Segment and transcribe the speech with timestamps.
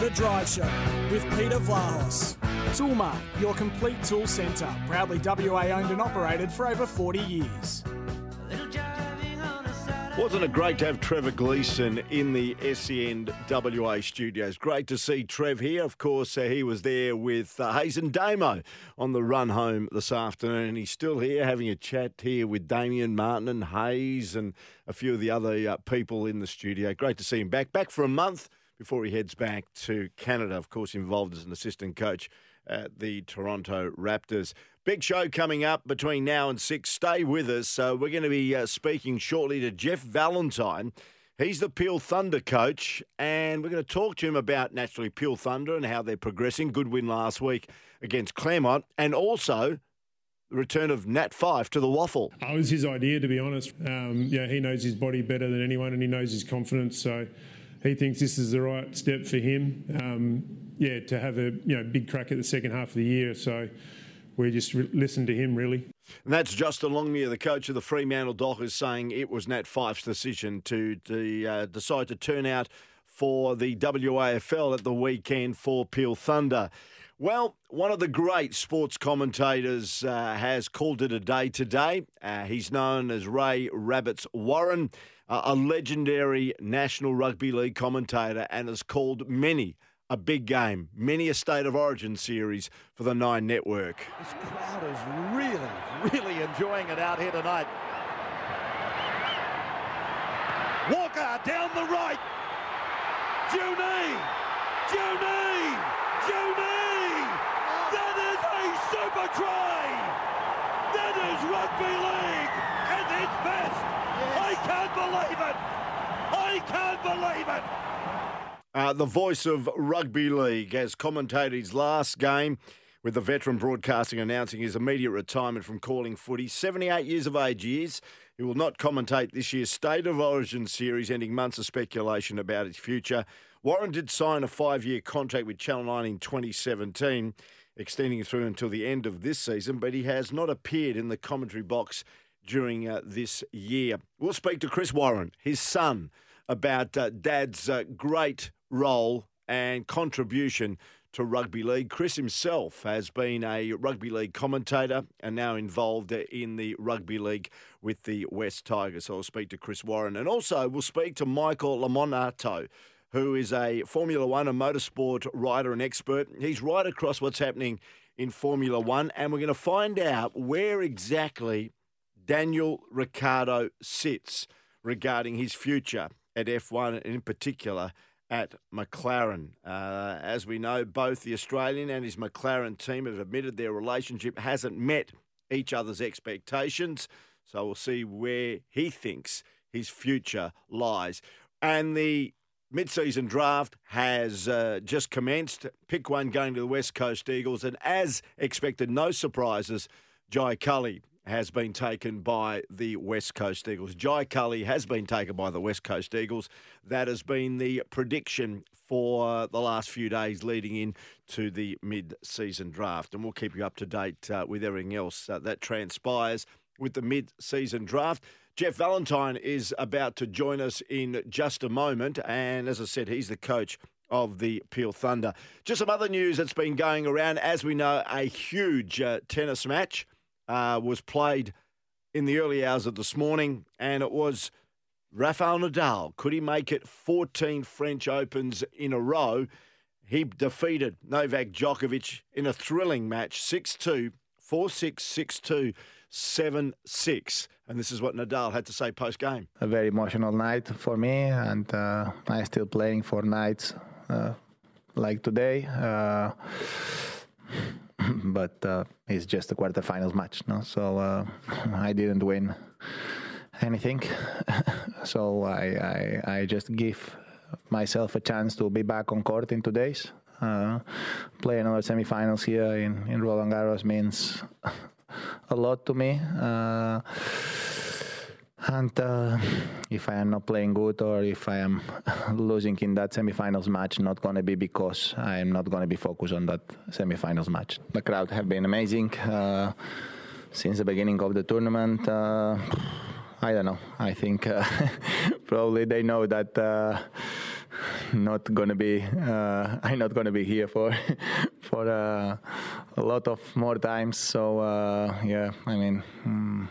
[0.00, 0.70] The Drive Show
[1.10, 2.36] with Peter Vlahos.
[2.76, 4.68] Toolmart, your complete tool centre.
[4.86, 7.82] Proudly WA owned and operated for over 40 years.
[10.18, 14.58] Wasn't it great to have Trevor Gleeson in the SEN WA studios?
[14.58, 15.82] Great to see Trev here.
[15.82, 18.60] Of course, uh, he was there with uh, Hazen Damo
[18.98, 20.76] on the run home this afternoon.
[20.76, 24.52] He's still here having a chat here with Damien Martin and Hayes and
[24.86, 26.92] a few of the other uh, people in the studio.
[26.92, 27.72] Great to see him back.
[27.72, 31.52] Back for a month before he heads back to Canada, of course, involved as an
[31.52, 32.28] assistant coach
[32.66, 34.52] at the Toronto Raptors.
[34.84, 36.90] Big show coming up between now and six.
[36.90, 37.68] Stay with us.
[37.68, 40.92] So we're going to be uh, speaking shortly to Jeff Valentine.
[41.38, 45.36] He's the Peel Thunder coach, and we're going to talk to him about naturally Peel
[45.36, 46.72] Thunder and how they're progressing.
[46.72, 47.68] Good win last week
[48.00, 49.78] against Claremont, and also
[50.50, 52.30] the return of Nat Fyfe to the WAFL.
[52.40, 53.74] It was his idea, to be honest.
[53.84, 56.98] Um, yeah, he knows his body better than anyone, and he knows his confidence.
[57.02, 57.26] So
[57.82, 59.84] he thinks this is the right step for him.
[60.00, 60.44] Um,
[60.78, 63.34] yeah, to have a you know big crack at the second half of the year.
[63.34, 63.68] So
[64.36, 65.86] we just re- listened to him really.
[66.24, 70.02] And that's Justin Longmuir, the coach of the Fremantle Dockers, saying it was Nat Fyfe's
[70.02, 72.68] decision to, to uh, decide to turn out
[73.04, 76.70] for the WAFL at the weekend for Peel Thunder.
[77.18, 82.02] Well, one of the great sports commentators uh, has called it a day today.
[82.20, 84.90] Uh, he's known as Ray Rabbits Warren,
[85.28, 89.76] a legendary National Rugby League commentator, and has called many
[90.08, 94.06] a big game, many a State of Origin series for the Nine Network.
[94.20, 94.98] This crowd is
[95.34, 97.66] really, really enjoying it out here tonight.
[100.92, 102.18] Walker down the right.
[103.50, 104.14] Junie!
[104.86, 105.74] Junie!
[106.30, 107.26] Junie!
[107.90, 108.62] That is a
[108.94, 109.82] super try!
[110.94, 112.54] That is rugby league
[112.94, 113.82] at its best!
[114.38, 115.56] I can't believe it!
[116.32, 117.86] I can't believe it!
[118.74, 122.58] Uh, the voice of rugby league has commentated his last game
[123.02, 126.48] with the veteran broadcasting announcing his immediate retirement from calling footy.
[126.48, 128.00] 78 years of age he is.
[128.36, 132.66] He will not commentate this year's State of Origin series, ending months of speculation about
[132.66, 133.24] his future.
[133.62, 137.34] Warren did sign a five year contract with Channel 9 in 2017,
[137.76, 141.16] extending through until the end of this season, but he has not appeared in the
[141.16, 142.04] commentary box
[142.46, 143.98] during uh, this year.
[144.18, 146.10] We'll speak to Chris Warren, his son,
[146.48, 150.78] about uh, Dad's uh, great role and contribution
[151.12, 151.88] to rugby league.
[151.88, 157.48] Chris himself has been a rugby league commentator and now involved in the rugby league
[157.80, 159.06] with the West Tigers.
[159.06, 160.16] So I'll speak to Chris Warren.
[160.16, 162.68] And also we'll speak to Michael Lamonato,
[163.12, 166.28] who is a Formula One and motorsport rider and expert.
[166.38, 167.80] He's right across what's happening
[168.18, 171.72] in Formula One, and we're going to find out where exactly
[172.26, 174.48] Daniel Ricciardo sits
[174.82, 177.92] regarding his future at F1 and in particular
[178.28, 179.50] at McLaren.
[179.64, 184.38] Uh, as we know, both the Australian and his McLaren team have admitted their relationship
[184.38, 185.12] hasn't met
[185.50, 187.08] each other's expectations.
[187.44, 191.22] So we'll see where he thinks his future lies.
[191.62, 192.34] And the
[192.70, 195.66] mid-season draft has uh, just commenced.
[195.86, 199.88] Pick one going to the West Coast Eagles, and as expected, no surprises.
[200.28, 203.94] Jai Culley has been taken by the West Coast Eagles.
[203.94, 206.48] Jai Culley has been taken by the West Coast Eagles.
[206.86, 210.94] That has been the prediction for the last few days leading in
[211.28, 213.12] to the mid-season draft.
[213.12, 216.46] And we'll keep you up to date uh, with everything else uh, that transpires
[216.78, 218.22] with the mid-season draft.
[218.54, 222.20] Jeff Valentine is about to join us in just a moment.
[222.24, 225.34] And as I said, he's the coach of the Peel Thunder.
[225.64, 227.38] Just some other news that's been going around.
[227.38, 230.06] As we know, a huge uh, tennis match
[230.48, 231.52] uh, was played
[232.14, 234.50] in the early hours of this morning, and it was
[235.12, 236.14] Rafael Nadal.
[236.16, 239.46] Could he make it 14 French Opens in a row?
[240.04, 245.72] He defeated Novak Djokovic in a thrilling match 6 2, 4 6, 6 2,
[246.08, 247.48] 7 6.
[247.68, 249.48] And this is what Nadal had to say post game.
[249.60, 253.74] A very emotional night for me, and uh, I'm still playing for nights
[254.08, 254.34] uh,
[254.94, 255.66] like today.
[255.66, 256.30] Uh,
[258.24, 260.60] but uh, it's just a quarterfinals match, no?
[260.60, 261.24] So uh,
[261.74, 262.54] I didn't win
[263.60, 264.02] anything.
[265.04, 267.16] so I, I, I just give
[267.70, 270.12] myself a chance to be back on court in two days.
[270.40, 270.80] Uh,
[271.40, 274.42] play another semifinals here in, in Roland Garros means
[275.50, 276.20] a lot to me.
[276.38, 277.00] Uh,
[278.58, 279.38] and uh,
[279.90, 281.82] if I am not playing good or if I am
[282.32, 285.86] losing in that semifinals match, not going to be because I am not going to
[285.86, 287.78] be focused on that semifinals match.
[287.92, 289.72] The crowd have been amazing uh,
[290.52, 292.08] since the beginning of the tournament.
[292.08, 292.56] Uh,
[293.42, 293.78] I don't know.
[293.98, 294.64] I think uh,
[295.46, 296.98] probably they know that uh,
[298.14, 300.96] not gonna be uh, I'm not gonna be here for
[301.60, 302.36] for uh,
[302.96, 304.16] a lot of more times.
[304.16, 306.02] So uh, yeah, I mean.
[306.26, 306.68] Mm,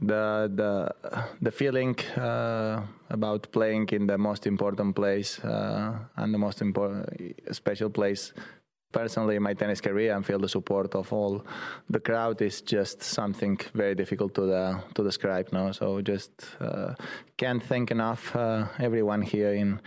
[0.00, 0.94] the the
[1.40, 7.06] the feeling uh, about playing in the most important place uh, and the most important
[7.52, 8.32] special place.
[8.92, 11.44] Personally in my tennis career and feel the support of all
[11.90, 16.94] the crowd is just something very difficult to the, to describe now so just uh,
[17.36, 19.80] can't thank enough uh, everyone here in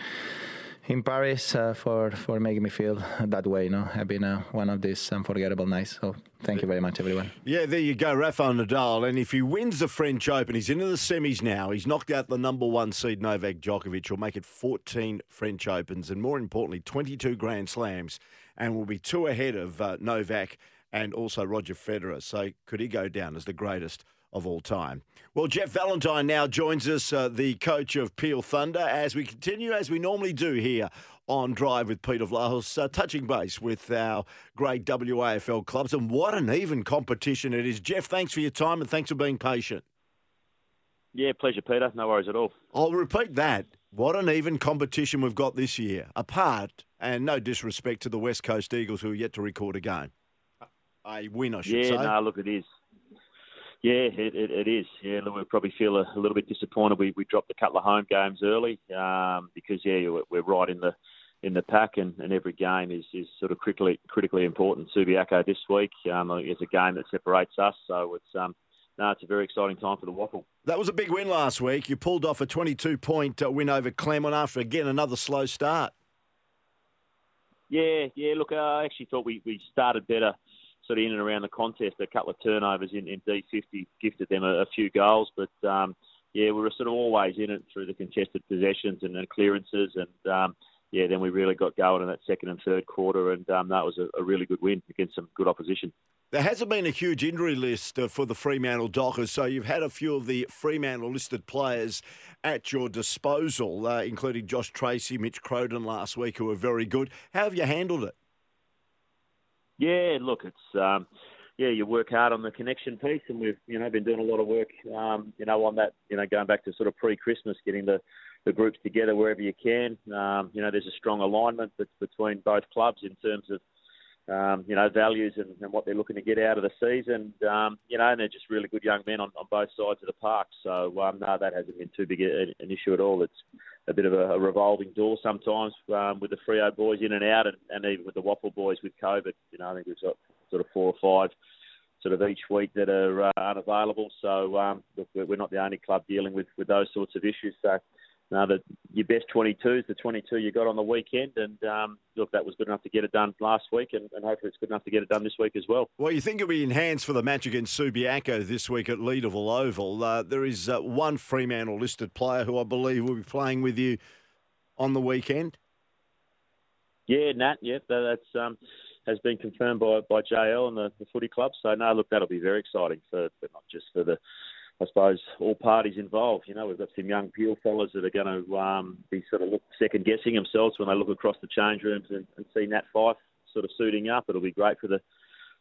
[0.89, 3.65] in Paris uh, for for making me feel that way.
[3.65, 5.99] You know, have been uh, one of these unforgettable nights.
[6.01, 7.31] So thank you very much, everyone.
[7.45, 9.07] Yeah, there you go, Rafael Nadal.
[9.07, 11.69] And if he wins the French Open, he's into the semis now.
[11.69, 14.07] He's knocked out the number one seed Novak Djokovic.
[14.07, 18.19] He'll make it 14 French Opens and more importantly, 22 Grand Slams,
[18.57, 20.57] and will be two ahead of uh, Novak
[20.91, 22.21] and also Roger Federer.
[22.21, 24.03] So could he go down as the greatest?
[24.33, 25.01] Of all time.
[25.33, 29.71] Well, Jeff Valentine now joins us, uh, the coach of Peel Thunder, as we continue,
[29.71, 30.89] as we normally do here
[31.27, 35.93] on Drive with Peter Vlahos, uh, touching base with our great WAFL clubs.
[35.93, 37.79] And what an even competition it is.
[37.79, 39.83] Jeff, thanks for your time and thanks for being patient.
[41.13, 41.91] Yeah, pleasure, Peter.
[41.95, 42.53] No worries at all.
[42.73, 43.65] I'll repeat that.
[43.91, 46.07] What an even competition we've got this year.
[46.15, 49.79] Apart, and no disrespect to the West Coast Eagles who are yet to record a
[49.79, 50.11] game.
[51.05, 51.93] A win, I should yeah, say.
[51.95, 52.65] Yeah, no, look, it is.
[53.81, 54.85] Yeah, it, it, it is.
[55.01, 56.99] Yeah, we probably feel a, a, little bit disappointed.
[56.99, 60.69] We we dropped a couple of home games early um, because yeah, we're, we're right
[60.69, 60.93] in the
[61.43, 64.89] in the pack, and, and every game is, is sort of critically critically important.
[64.95, 68.53] Subiaco this week um, is a game that separates us, so it's um,
[68.97, 70.43] no, it's a very exciting time for the WAFL.
[70.65, 71.87] That was a big win last week.
[71.87, 75.93] You pulled off a 22 point uh, win over Claremont after again another slow start.
[77.69, 78.33] Yeah, yeah.
[78.35, 80.33] Look, I actually thought we, we started better
[80.89, 81.95] sort of in and around the contest.
[81.99, 85.95] A couple of turnovers in, in D50 gifted them a, a few goals, but um,
[86.33, 89.95] yeah, we were sort of always in it through the contested possessions and, and clearances,
[89.95, 90.55] and um,
[90.91, 93.85] yeah, then we really got going in that second and third quarter, and um, that
[93.85, 95.93] was a, a, really good win against some good opposition.
[96.31, 99.83] There hasn't been a huge injury list uh, for the Fremantle Dockers, so you've had
[99.83, 102.01] a few of the Fremantle listed players
[102.43, 107.11] at your disposal, uh, including Josh Treacy, Mitch Crowden last week, who were very good.
[107.33, 108.15] How have you handled it?
[109.79, 111.07] Yeah, look, it's um,
[111.57, 114.23] yeah, you work hard on the connection piece, and we've you know been doing a
[114.23, 115.93] lot of work, um, you know, on that.
[116.09, 117.99] You know, going back to sort of pre-Christmas, getting the
[118.45, 119.97] the groups together wherever you can.
[120.13, 123.61] Um, you know, there's a strong alignment between both clubs in terms of
[124.29, 127.33] um, you know, values and, and, what they're looking to get out of the season.
[127.49, 130.07] Um, you know, and they're just really good young men on, on both sides of
[130.07, 130.47] the park.
[130.63, 133.23] So, um, no, that hasn't been too big an issue at all.
[133.23, 133.33] It's
[133.87, 137.23] a bit of a, a revolving door sometimes um, with the Freo boys in and
[137.23, 139.33] out, and, and even with the WAFL boys with COVID.
[139.51, 140.17] You know, I think we've got
[140.49, 141.35] sort of four or five
[142.01, 144.09] sort of each week that are uh, unavailable.
[144.21, 147.55] So, um, look, we're not the only club dealing with, with those sorts of issues.
[147.61, 147.77] So,
[148.31, 148.59] now that
[148.93, 152.45] your best 22 is the 22 you got on the weekend, and um, look, that
[152.45, 154.83] was good enough to get it done last week, and, and, hopefully it's good enough
[154.83, 155.89] to get it done this week as well.
[155.97, 159.59] Well, you think it'll be enhanced for the match against Subiaco this week at Leederville
[159.59, 160.03] Oval.
[160.03, 163.77] Uh, there is uh, one Fremantle listed player who I believe will be playing with
[163.77, 163.97] you
[164.77, 165.57] on the weekend.
[167.07, 167.55] Yeah, Nat.
[167.61, 168.57] Yeah, that's um,
[169.07, 171.51] has been confirmed by by JL and the, the footy club.
[171.61, 174.17] So no, look, that'll be very exciting for, for not just for the
[174.81, 176.45] I suppose, all parties involved.
[176.47, 179.41] You know, we've got some young Peel fellas that are going to um, be sort
[179.41, 182.85] of second guessing themselves when they look across the change rooms and, and see Nat
[182.93, 183.17] Fyfe
[183.51, 184.25] sort of suiting up.
[184.29, 185.01] It'll be great for the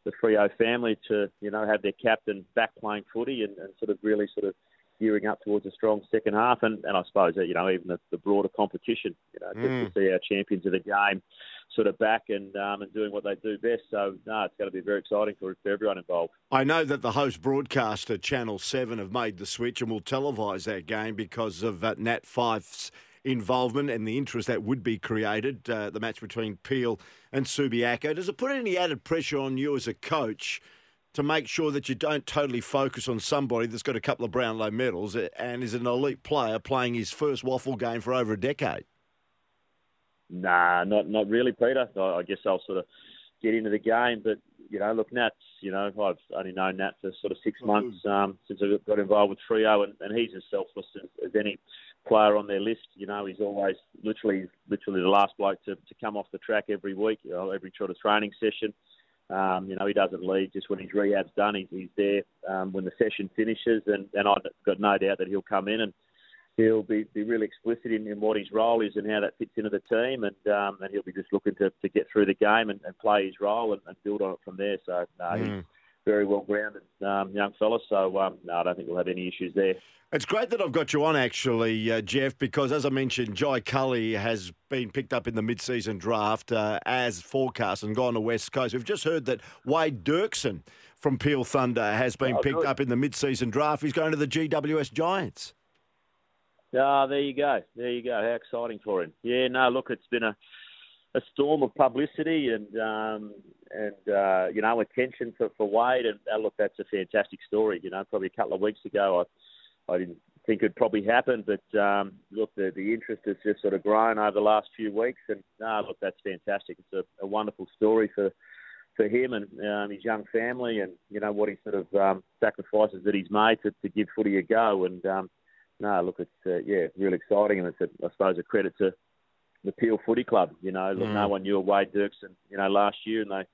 [0.04, 3.90] the Freo family to you know have their captain back playing footy and, and sort
[3.90, 4.54] of really sort of
[5.00, 6.62] gearing up towards a strong second half.
[6.62, 9.87] And, and I suppose that, you know, even the, the broader competition, you know, mm.
[9.87, 11.22] to see our champions of the game
[11.75, 13.82] sort of back and um, and doing what they do best.
[13.90, 16.32] So, no, it's going to be very exciting for, for everyone involved.
[16.50, 20.64] I know that the host broadcaster, Channel 7, have made the switch and will televise
[20.64, 22.90] that game because of uh, Nat Fyfe's
[23.25, 26.98] involvement and the interest that would be created, uh, the match between Peel
[27.32, 28.14] and Subiaco.
[28.14, 30.60] Does it put any added pressure on you as a coach
[31.14, 34.30] to make sure that you don't totally focus on somebody that's got a couple of
[34.30, 38.40] Brownlow medals and is an elite player playing his first WAFL game for over a
[38.40, 38.84] decade?
[40.30, 41.88] Nah, not not really, Peter.
[41.97, 42.85] I guess I'll sort of
[43.42, 44.38] get into the game, but
[44.70, 47.97] you know, look, Nat's, you know, I've only known Nat for sort of six months
[48.06, 51.58] um, since I got involved with Freo, and, and he's as selfless as, as any
[52.06, 52.87] player on their list.
[52.94, 56.64] You know, he's always literally literally the last bloke to, to come off the track
[56.68, 58.75] every week, you know, every sort of training session.
[59.30, 61.54] Um, you know, he doesn't leave just when his rehab's done.
[61.54, 65.28] He's, he's there um, when the session finishes, and, and I've got no doubt that
[65.28, 65.92] he'll come in and
[66.59, 69.53] he'll be, be really explicit in, in what his role is and how that fits
[69.57, 72.35] into the team, and um, and he'll be just looking to, to get through the
[72.35, 74.77] game and, and play his role and, and build on it from there.
[74.85, 75.57] So no, mm.
[75.57, 75.65] he's
[76.05, 77.79] very well grounded um, young fella.
[77.88, 79.75] So um, no, I don't think we'll have any issues there.
[80.11, 83.61] It's great that I've got you on, actually, uh, Jeff, because as I mentioned, Jai
[83.61, 88.21] Culley has been picked up in the mid-season draft uh, as forecast and gone to
[88.21, 88.73] West Coast.
[88.73, 90.62] We've just heard that Wade Dirksen
[90.97, 92.65] from Peel Thunder has been oh, picked good.
[92.65, 93.83] up in the mid-season draft.
[93.83, 95.53] He's going to the GWS Giants.
[96.76, 97.60] Ah, there you go.
[97.76, 98.20] There you go.
[98.20, 99.12] How exciting for him.
[99.22, 100.37] Yeah, no, look, it's been a
[101.14, 103.34] a storm of publicity and um,
[103.70, 106.06] and uh, you know attention for, for Wade.
[106.06, 107.80] And uh, look, that's a fantastic story.
[107.82, 109.25] You know, probably a couple of weeks ago,
[109.88, 113.60] I I didn't think it'd probably happen, but um, look, the the interest has just
[113.62, 115.20] sort of grown over the last few weeks.
[115.28, 116.78] And uh, look, that's fantastic.
[116.78, 118.30] It's a, a wonderful story for
[118.96, 122.22] for him and um, his young family, and you know what he sort of um,
[122.40, 124.84] sacrifices that he's made to, to give footy a go.
[124.84, 125.30] And um,
[125.80, 128.92] no, look, it's uh, yeah, really exciting, and it's a, I suppose a credit to
[129.64, 130.50] the Peel Footy Club.
[130.61, 131.14] You know, look, mm.
[131.14, 133.44] no one knew Wade Dirksen, you know, last year, and they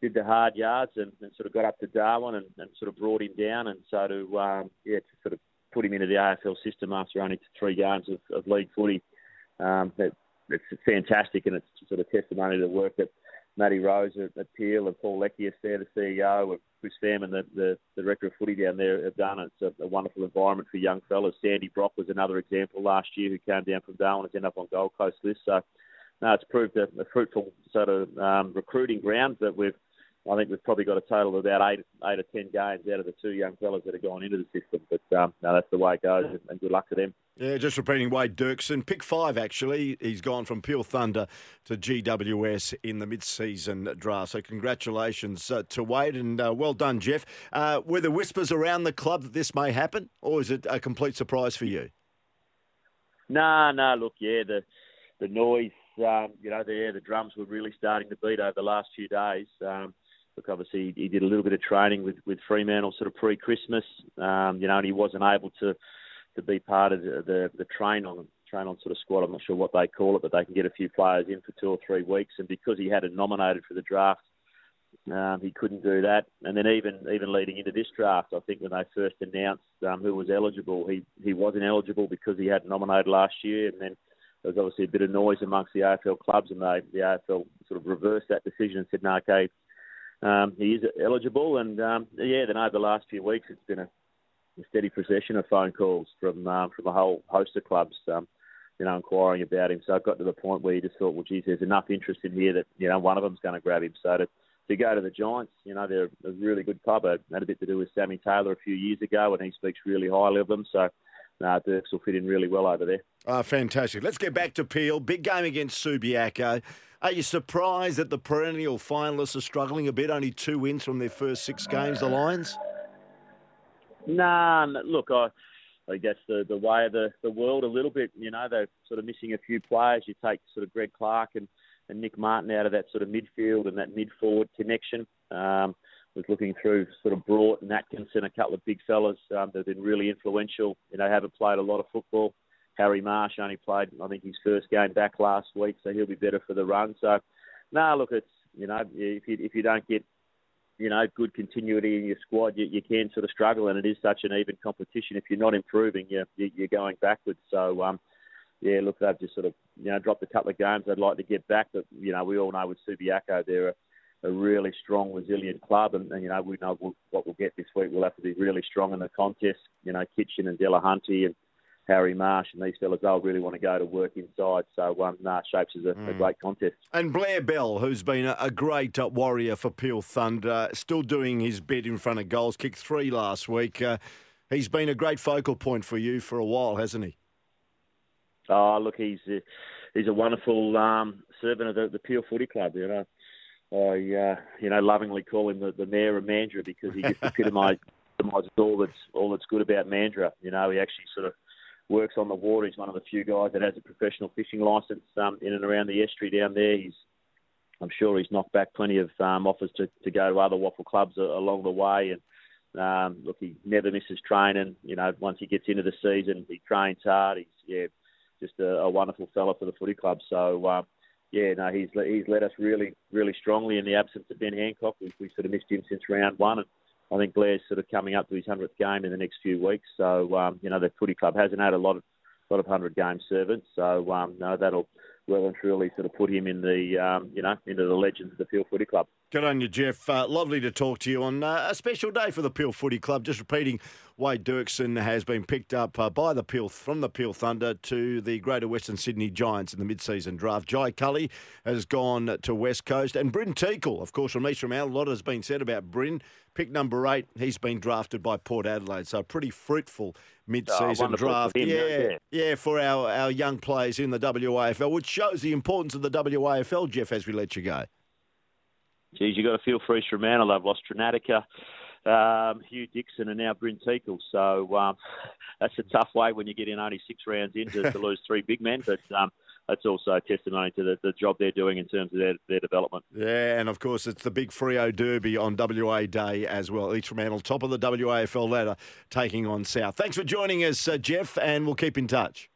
[0.00, 2.88] did the hard yards and, and sort of got up to Darwin and, and sort
[2.88, 5.40] of brought him down, and so to um, yeah, to sort of
[5.72, 9.02] put him into the AFL system after only three games of, of league footy.
[9.60, 10.14] Um, it,
[10.48, 13.10] it's fantastic, and it's sort of testimony to the work that
[13.56, 17.44] Matty Rose at, at Peel and Paul Leckius there, the CEO, of Chris Fairman, the,
[17.54, 19.38] the, the director of footy down there, have done.
[19.38, 19.50] it.
[19.60, 21.34] It's a, a wonderful environment for young fellas.
[21.42, 24.58] Sandy Brock was another example last year who came down from Darwin and ended up
[24.58, 25.40] on Gold Coast list.
[25.44, 25.60] So,
[26.20, 29.74] no, it's proved a, a fruitful sort of um, recruiting ground that we've
[30.30, 33.00] I think we've probably got a total of about eight, eight or ten games out
[33.00, 34.80] of the two young fellas that have gone into the system.
[34.90, 37.14] But um, no, that's the way it goes, and good luck to them.
[37.38, 39.98] Yeah, just repeating Wade Dirksen, pick five actually.
[40.00, 41.26] He's gone from Peel Thunder
[41.66, 44.32] to GWS in the mid-season draft.
[44.32, 47.26] So congratulations uh, to Wade, and uh, well done, Jeff.
[47.52, 50.80] Uh, were there whispers around the club that this may happen, or is it a
[50.80, 51.90] complete surprise for you?
[53.28, 53.94] No, no.
[53.98, 54.62] Look, yeah, the
[55.20, 58.62] the noise, um, you know, the the drums were really starting to beat over the
[58.62, 59.46] last few days.
[59.64, 59.94] Um,
[60.36, 63.84] look, obviously he did a little bit of training with with Fremantle sort of pre-Christmas,
[64.18, 65.74] um, you know, and he wasn't able to
[66.36, 69.24] to be part of the the, the train on train on sort of squad.
[69.24, 71.40] I'm not sure what they call it, but they can get a few players in
[71.40, 74.20] for two or three weeks, and because he hadn't nominated for the draft.
[75.12, 78.60] Um, he couldn't do that, and then even even leading into this draft, I think
[78.60, 82.70] when they first announced um, who was eligible, he he wasn't eligible because he hadn't
[82.70, 83.96] nominated last year, and then
[84.42, 87.44] there was obviously a bit of noise amongst the AFL clubs, and they the AFL
[87.68, 89.48] sort of reversed that decision and said, "No, okay,
[90.22, 91.58] um, he is eligible.
[91.58, 93.88] And um, yeah, then over the last few weeks, it's been a,
[94.58, 98.26] a steady procession of phone calls from um, from a whole host of clubs, um,
[98.78, 99.82] you know, inquiring about him.
[99.86, 102.20] So I got to the point where you just thought, well, geez, there's enough interest
[102.24, 103.94] in here that you know one of them's going to grab him.
[104.02, 104.28] So to
[104.68, 107.04] to go to the Giants, you know, they're a really good club.
[107.04, 109.52] It had a bit to do with Sammy Taylor a few years ago, and he
[109.52, 110.64] speaks really highly of them.
[110.70, 110.88] So.
[111.38, 113.02] No, Dirks will fit in really well over there.
[113.26, 114.02] Oh, fantastic.
[114.02, 115.00] Let's get back to Peel.
[115.00, 116.62] Big game against Subiaco.
[117.06, 120.10] Are you surprised that the perennial finalists are struggling a bit?
[120.10, 122.58] Only two wins from their first six games, the Lions?
[124.08, 125.28] Nah, look, I,
[125.88, 128.10] I guess the, the way of the, the world a little bit.
[128.18, 130.02] You know, they're sort of missing a few players.
[130.08, 131.46] You take sort of Greg Clark and,
[131.88, 135.06] and Nick Martin out of that sort of midfield and that mid forward connection.
[135.30, 135.76] Um,
[136.16, 139.58] was looking through sort of Brought and Atkinson, a couple of big fellas um, that
[139.58, 140.76] have been really influential.
[140.90, 142.34] You know, haven't played a lot of football.
[142.76, 146.14] Harry Marsh only played, I think, his first game back last week, so he'll be
[146.14, 146.94] better for the run.
[147.00, 147.18] So,
[147.72, 150.04] no, nah, look, it's you know, if you if you don't get
[150.78, 153.88] you know good continuity in your squad, you, you can sort of struggle, and it
[153.88, 155.16] is such an even competition.
[155.16, 157.38] If you're not improving, you're you're going backwards.
[157.50, 157.98] So, um,
[158.60, 160.84] yeah, look, they've just sort of you know dropped a couple of games.
[160.86, 163.74] They'd like to get back, but you know, we all know with Subiaco, they're a,
[164.24, 166.76] a really strong, resilient club, and, and you know, we know
[167.10, 167.88] what we'll get this week.
[167.90, 169.60] We'll have to be really strong in the contest.
[169.84, 171.34] You know, Kitchen and Delahunty and
[171.86, 174.64] Harry Marsh and these fellas, they'll really want to go to work inside.
[174.74, 176.08] So, um, nah, Shapes is a, mm.
[176.10, 176.74] a, great contest.
[176.92, 181.40] And Blair Bell, who's been a, a great uh, warrior for Peel Thunder, still doing
[181.40, 183.80] his bit in front of goals, kicked three last week.
[183.80, 183.98] Uh,
[184.50, 187.16] he's been a great focal point for you for a while, hasn't he?
[188.48, 189.40] Oh, look, he's a,
[189.94, 192.74] he's a wonderful um, servant of the, the Peel Footy Club.
[192.74, 193.06] You know,
[193.72, 197.22] I uh, you know lovingly call him the, the mayor of Mandurah because he just
[197.22, 197.80] epitomises
[198.56, 200.30] all that's all that's good about Mandurah.
[200.40, 201.32] You know, he actually sort of
[201.88, 202.66] works on the water.
[202.66, 205.64] He's one of the few guys that has a professional fishing license um, in and
[205.64, 206.76] around the estuary down there.
[206.76, 206.94] He's,
[207.80, 210.84] I'm sure he's knocked back plenty of um, offers to, to go to other WAFL
[210.84, 212.20] clubs along the way, and
[212.76, 214.76] Um, look, he never misses training.
[214.82, 217.38] You know, once he gets into the season, he trains hard.
[217.38, 217.86] He's yeah,
[218.42, 220.18] just a, a wonderful fella for the footy club.
[220.28, 220.84] So um,
[221.32, 224.96] yeah, no, he's he's led us really really strongly in the absence of Ben Hancock.
[225.00, 226.68] We, we sort of missed him since round one, and
[227.12, 229.64] I think Blair's sort of coming up to his hundredth game in the next few
[229.64, 229.86] weeks.
[229.96, 232.02] So um, you know, the footy club hasn't had a lot of
[232.50, 233.66] lot of hundred game servants.
[233.74, 234.88] So um, no, that'll
[235.26, 238.32] well and truly sort of put him in the um, you know into the legends
[238.32, 239.06] of the Peel Footy Club.
[239.32, 240.08] Good on you, Jeff.
[240.08, 242.98] Uh, lovely to talk to you on uh, a special day for the Peel Footy
[242.98, 243.24] Club.
[243.24, 243.80] Just repeating,
[244.16, 248.20] Wade Dirksen has been picked up uh, by the Peel from the Peel Thunder to
[248.20, 250.68] the Greater Western Sydney Giants in the mid-season draft.
[250.68, 251.30] Jai Culley
[251.64, 254.92] has gone to West Coast, and Bryn Teakle, of course, from Eastern Mount.
[254.92, 256.22] A lot has been said about Bryn.
[256.54, 260.16] Pick number eight, he's been drafted by Port Adelaide, so pretty fruitful
[260.46, 261.56] mid-season oh, draft.
[261.56, 265.52] Him, yeah, yeah, yeah, for our, our young players in the WAFL, which shows the
[265.52, 267.84] importance of the WAFL, Jeff, as we let you go.
[269.18, 270.46] Geez, you got to feel for Eastern Manor.
[270.46, 271.44] They've lost Trinatica,
[272.06, 274.18] um, Hugh Dixon, and now Bryn Teakle.
[274.30, 274.96] So um,
[275.60, 278.20] that's a tough way when you get in only six rounds in to, to lose
[278.26, 278.82] three big men.
[278.84, 279.30] But um,
[279.68, 282.60] that's also a testimony to the, the job they're doing in terms of their, their
[282.60, 283.04] development.
[283.14, 286.94] Yeah, and of course it's the big Freo Derby on WA Day as well.
[286.94, 288.76] Each Mantle, top of the WAFL ladder,
[289.10, 289.96] taking on South.
[289.96, 292.48] Thanks for joining us, uh, Jeff, and we'll keep in touch.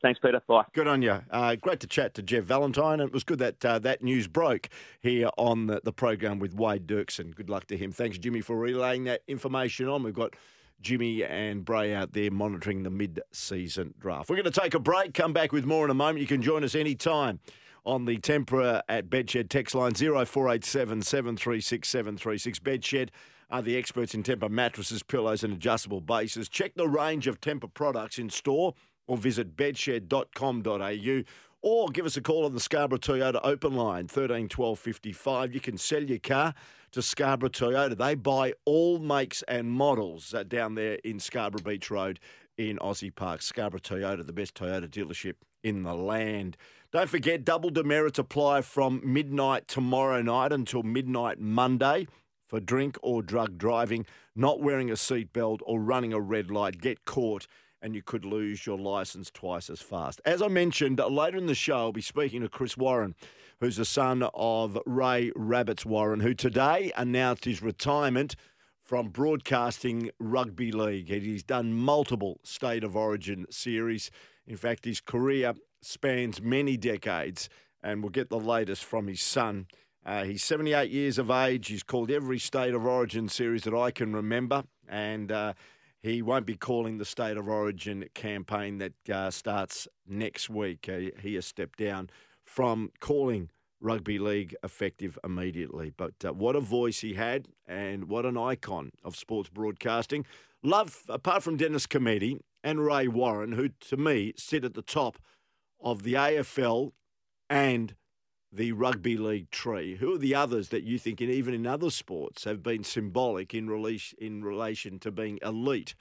[0.00, 0.40] Thanks, Peter.
[0.46, 0.62] Bye.
[0.74, 1.22] Good on you.
[1.30, 3.00] Uh, great to chat to Jeff Valentine.
[3.00, 4.68] It was good that uh, that news broke
[5.00, 7.34] here on the, the program with Wade Dirksen.
[7.34, 7.90] Good luck to him.
[7.90, 10.04] Thanks, Jimmy, for relaying that information on.
[10.04, 10.34] We've got
[10.80, 14.30] Jimmy and Bray out there monitoring the mid season draft.
[14.30, 16.20] We're going to take a break, come back with more in a moment.
[16.20, 17.40] You can join us anytime
[17.84, 22.58] on the Tempur at Bedshed text line 0487 736 736.
[22.60, 23.08] Bedshed
[23.50, 26.48] are the experts in Tempur mattresses, pillows, and adjustable bases.
[26.48, 28.74] Check the range of Tempur products in store
[29.06, 31.22] or visit bedshed.com.au
[31.62, 35.54] or give us a call on the Scarborough Toyota open line 13 12 55.
[35.54, 36.54] You can sell your car
[36.92, 37.96] to Scarborough Toyota.
[37.96, 42.20] They buy all makes and models uh, down there in Scarborough Beach Road
[42.56, 43.42] in Osborne Park.
[43.42, 46.56] Scarborough Toyota, the best Toyota dealership in the land.
[46.92, 52.06] Don't forget, double demerits apply from midnight tomorrow night until midnight Monday
[52.46, 56.80] for drink or drug driving, not wearing a seatbelt, or running a red light.
[56.80, 57.46] Get caught
[57.80, 60.20] and you could lose your licence twice as fast.
[60.24, 63.14] As I mentioned, later in the show, I'll be speaking to Chris Warren,
[63.60, 68.34] who's the son of Ray Rabbits Warren, who today announced his retirement
[68.82, 71.08] from broadcasting rugby league.
[71.08, 74.10] He's done multiple state of origin series.
[74.46, 77.48] In fact, his career spans many decades,
[77.82, 79.66] and we'll get the latest from his son.
[80.06, 81.68] Uh, he's 78 years of age.
[81.68, 85.52] He's called every state of origin series that I can remember, and uh,
[86.00, 90.88] he won't be calling the State of Origin campaign that uh, starts next week.
[90.88, 92.10] Uh, he has stepped down
[92.44, 95.92] from calling rugby league effective immediately.
[95.96, 100.24] But uh, what a voice he had, and what an icon of sports broadcasting.
[100.62, 105.18] Love, apart from Dennis Cometti and Ray Warren, who to me sit at the top
[105.80, 106.92] of the AFL
[107.48, 107.94] and
[108.52, 109.96] the rugby league tree?
[109.96, 113.68] Who are the others that you think, even in other sports, have been symbolic in,
[113.68, 115.94] release, in relation to being elite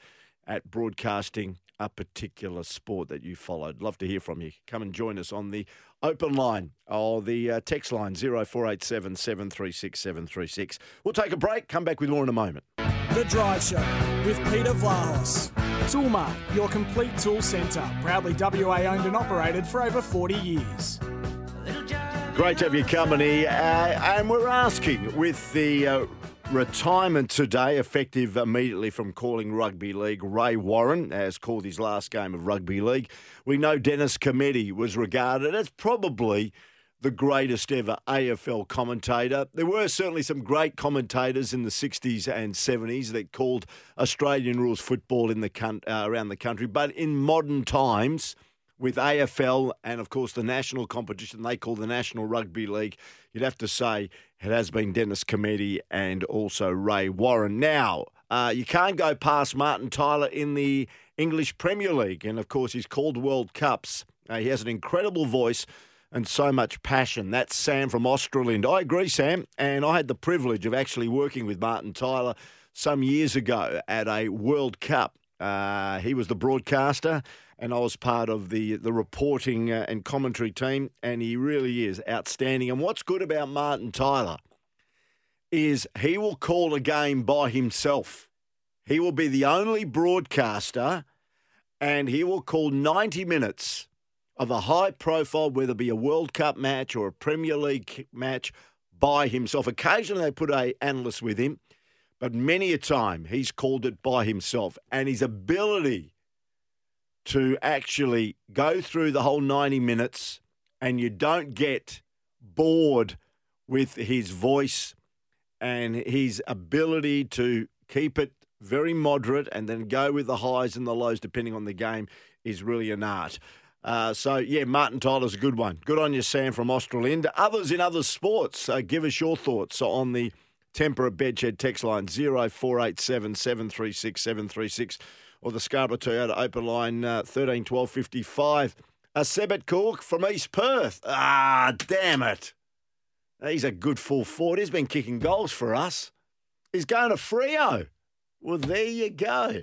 [0.46, 3.82] at broadcasting a particular sport that you followed?
[3.82, 4.52] Love to hear from you.
[4.66, 5.66] Come and join us on the
[6.02, 10.80] open line or the uh, text line 0487 736 736.
[11.04, 12.64] We'll take a break, come back with more in a moment.
[13.14, 13.84] The Drive Show
[14.26, 15.52] with Peter Vlahos.
[15.88, 17.90] Toolmart, your complete tool centre.
[18.02, 21.00] Proudly WA owned and operated for over 40 years.
[22.38, 23.47] Great to have your company.
[23.47, 26.06] Uh, and we're asking with the uh,
[26.52, 32.36] retirement today, effective immediately from calling rugby league, Ray Warren has called his last game
[32.36, 33.10] of rugby league.
[33.43, 36.54] We know Dennis Cometti was regarded as probably
[37.02, 39.47] the greatest ever AFL commentator.
[39.56, 43.65] There were certainly some great commentators in the 60s and 70s that called
[43.97, 48.36] Australian rules football in the uh, around the country, but in modern times
[48.80, 52.98] with AFL and, of course, the national competition they call the National Rugby League,
[53.34, 54.10] you'd have to say
[54.40, 57.60] it has been Dennis Cometti and also Ray Warren.
[57.60, 60.88] Now, uh, you can't go past Martin Tyler in the
[61.18, 64.06] English Premier League, and, of course, he's called World Cups.
[64.30, 65.66] Uh, he has an incredible voice
[66.12, 67.32] and so much passion.
[67.32, 68.66] That's Sam from Australind.
[68.66, 72.36] I agree, Sam, and I had the privilege of actually working with Martin Tyler
[72.74, 75.18] some years ago at a World Cup.
[75.39, 77.21] Uh, he was the broadcaster
[77.60, 81.86] and I was part of the the reporting uh, and commentary team, and he really
[81.86, 82.69] is outstanding.
[82.69, 84.38] And what's good about Martin Tyler
[85.52, 88.30] is he will call a game by himself.
[88.86, 91.06] He will be the only broadcaster,
[91.82, 93.88] and he will call ninety minutes
[94.38, 98.08] of a high profile, whether it be a World Cup match or a Premier League
[98.13, 98.54] match,
[98.97, 99.65] by himself.
[99.65, 101.60] Occasionally they put a analyst with him.
[102.19, 104.77] But many a time he's called it by himself.
[104.91, 106.13] And his ability
[107.25, 110.39] to actually go through the whole 90 minutes
[110.80, 112.01] and you don't get
[112.41, 113.17] bored
[113.67, 114.95] with his voice
[115.60, 120.88] and his ability to keep it very moderate and then go with the highs and
[120.88, 122.08] the lows depending on the game
[122.43, 123.39] is really an art.
[123.84, 125.80] Uh, so, yeah, Martin Tyler's a good one.
[125.86, 127.25] Good on you, Sam from Australind.
[127.36, 130.32] Others in other sports, uh, give us your thoughts on the
[130.73, 134.97] Tempur Bedshed text line 0487 736 736
[135.41, 138.75] or the Scarborough Toyota open line uh, 13 12 55.
[139.15, 141.01] A Sebet Kuek from East Perth.
[141.03, 142.53] Ah, damn it.
[143.43, 144.60] He's a good full forward.
[144.60, 146.12] He's been kicking goals for us.
[146.71, 147.88] He's going to Freo.
[148.41, 149.62] Well, there you go.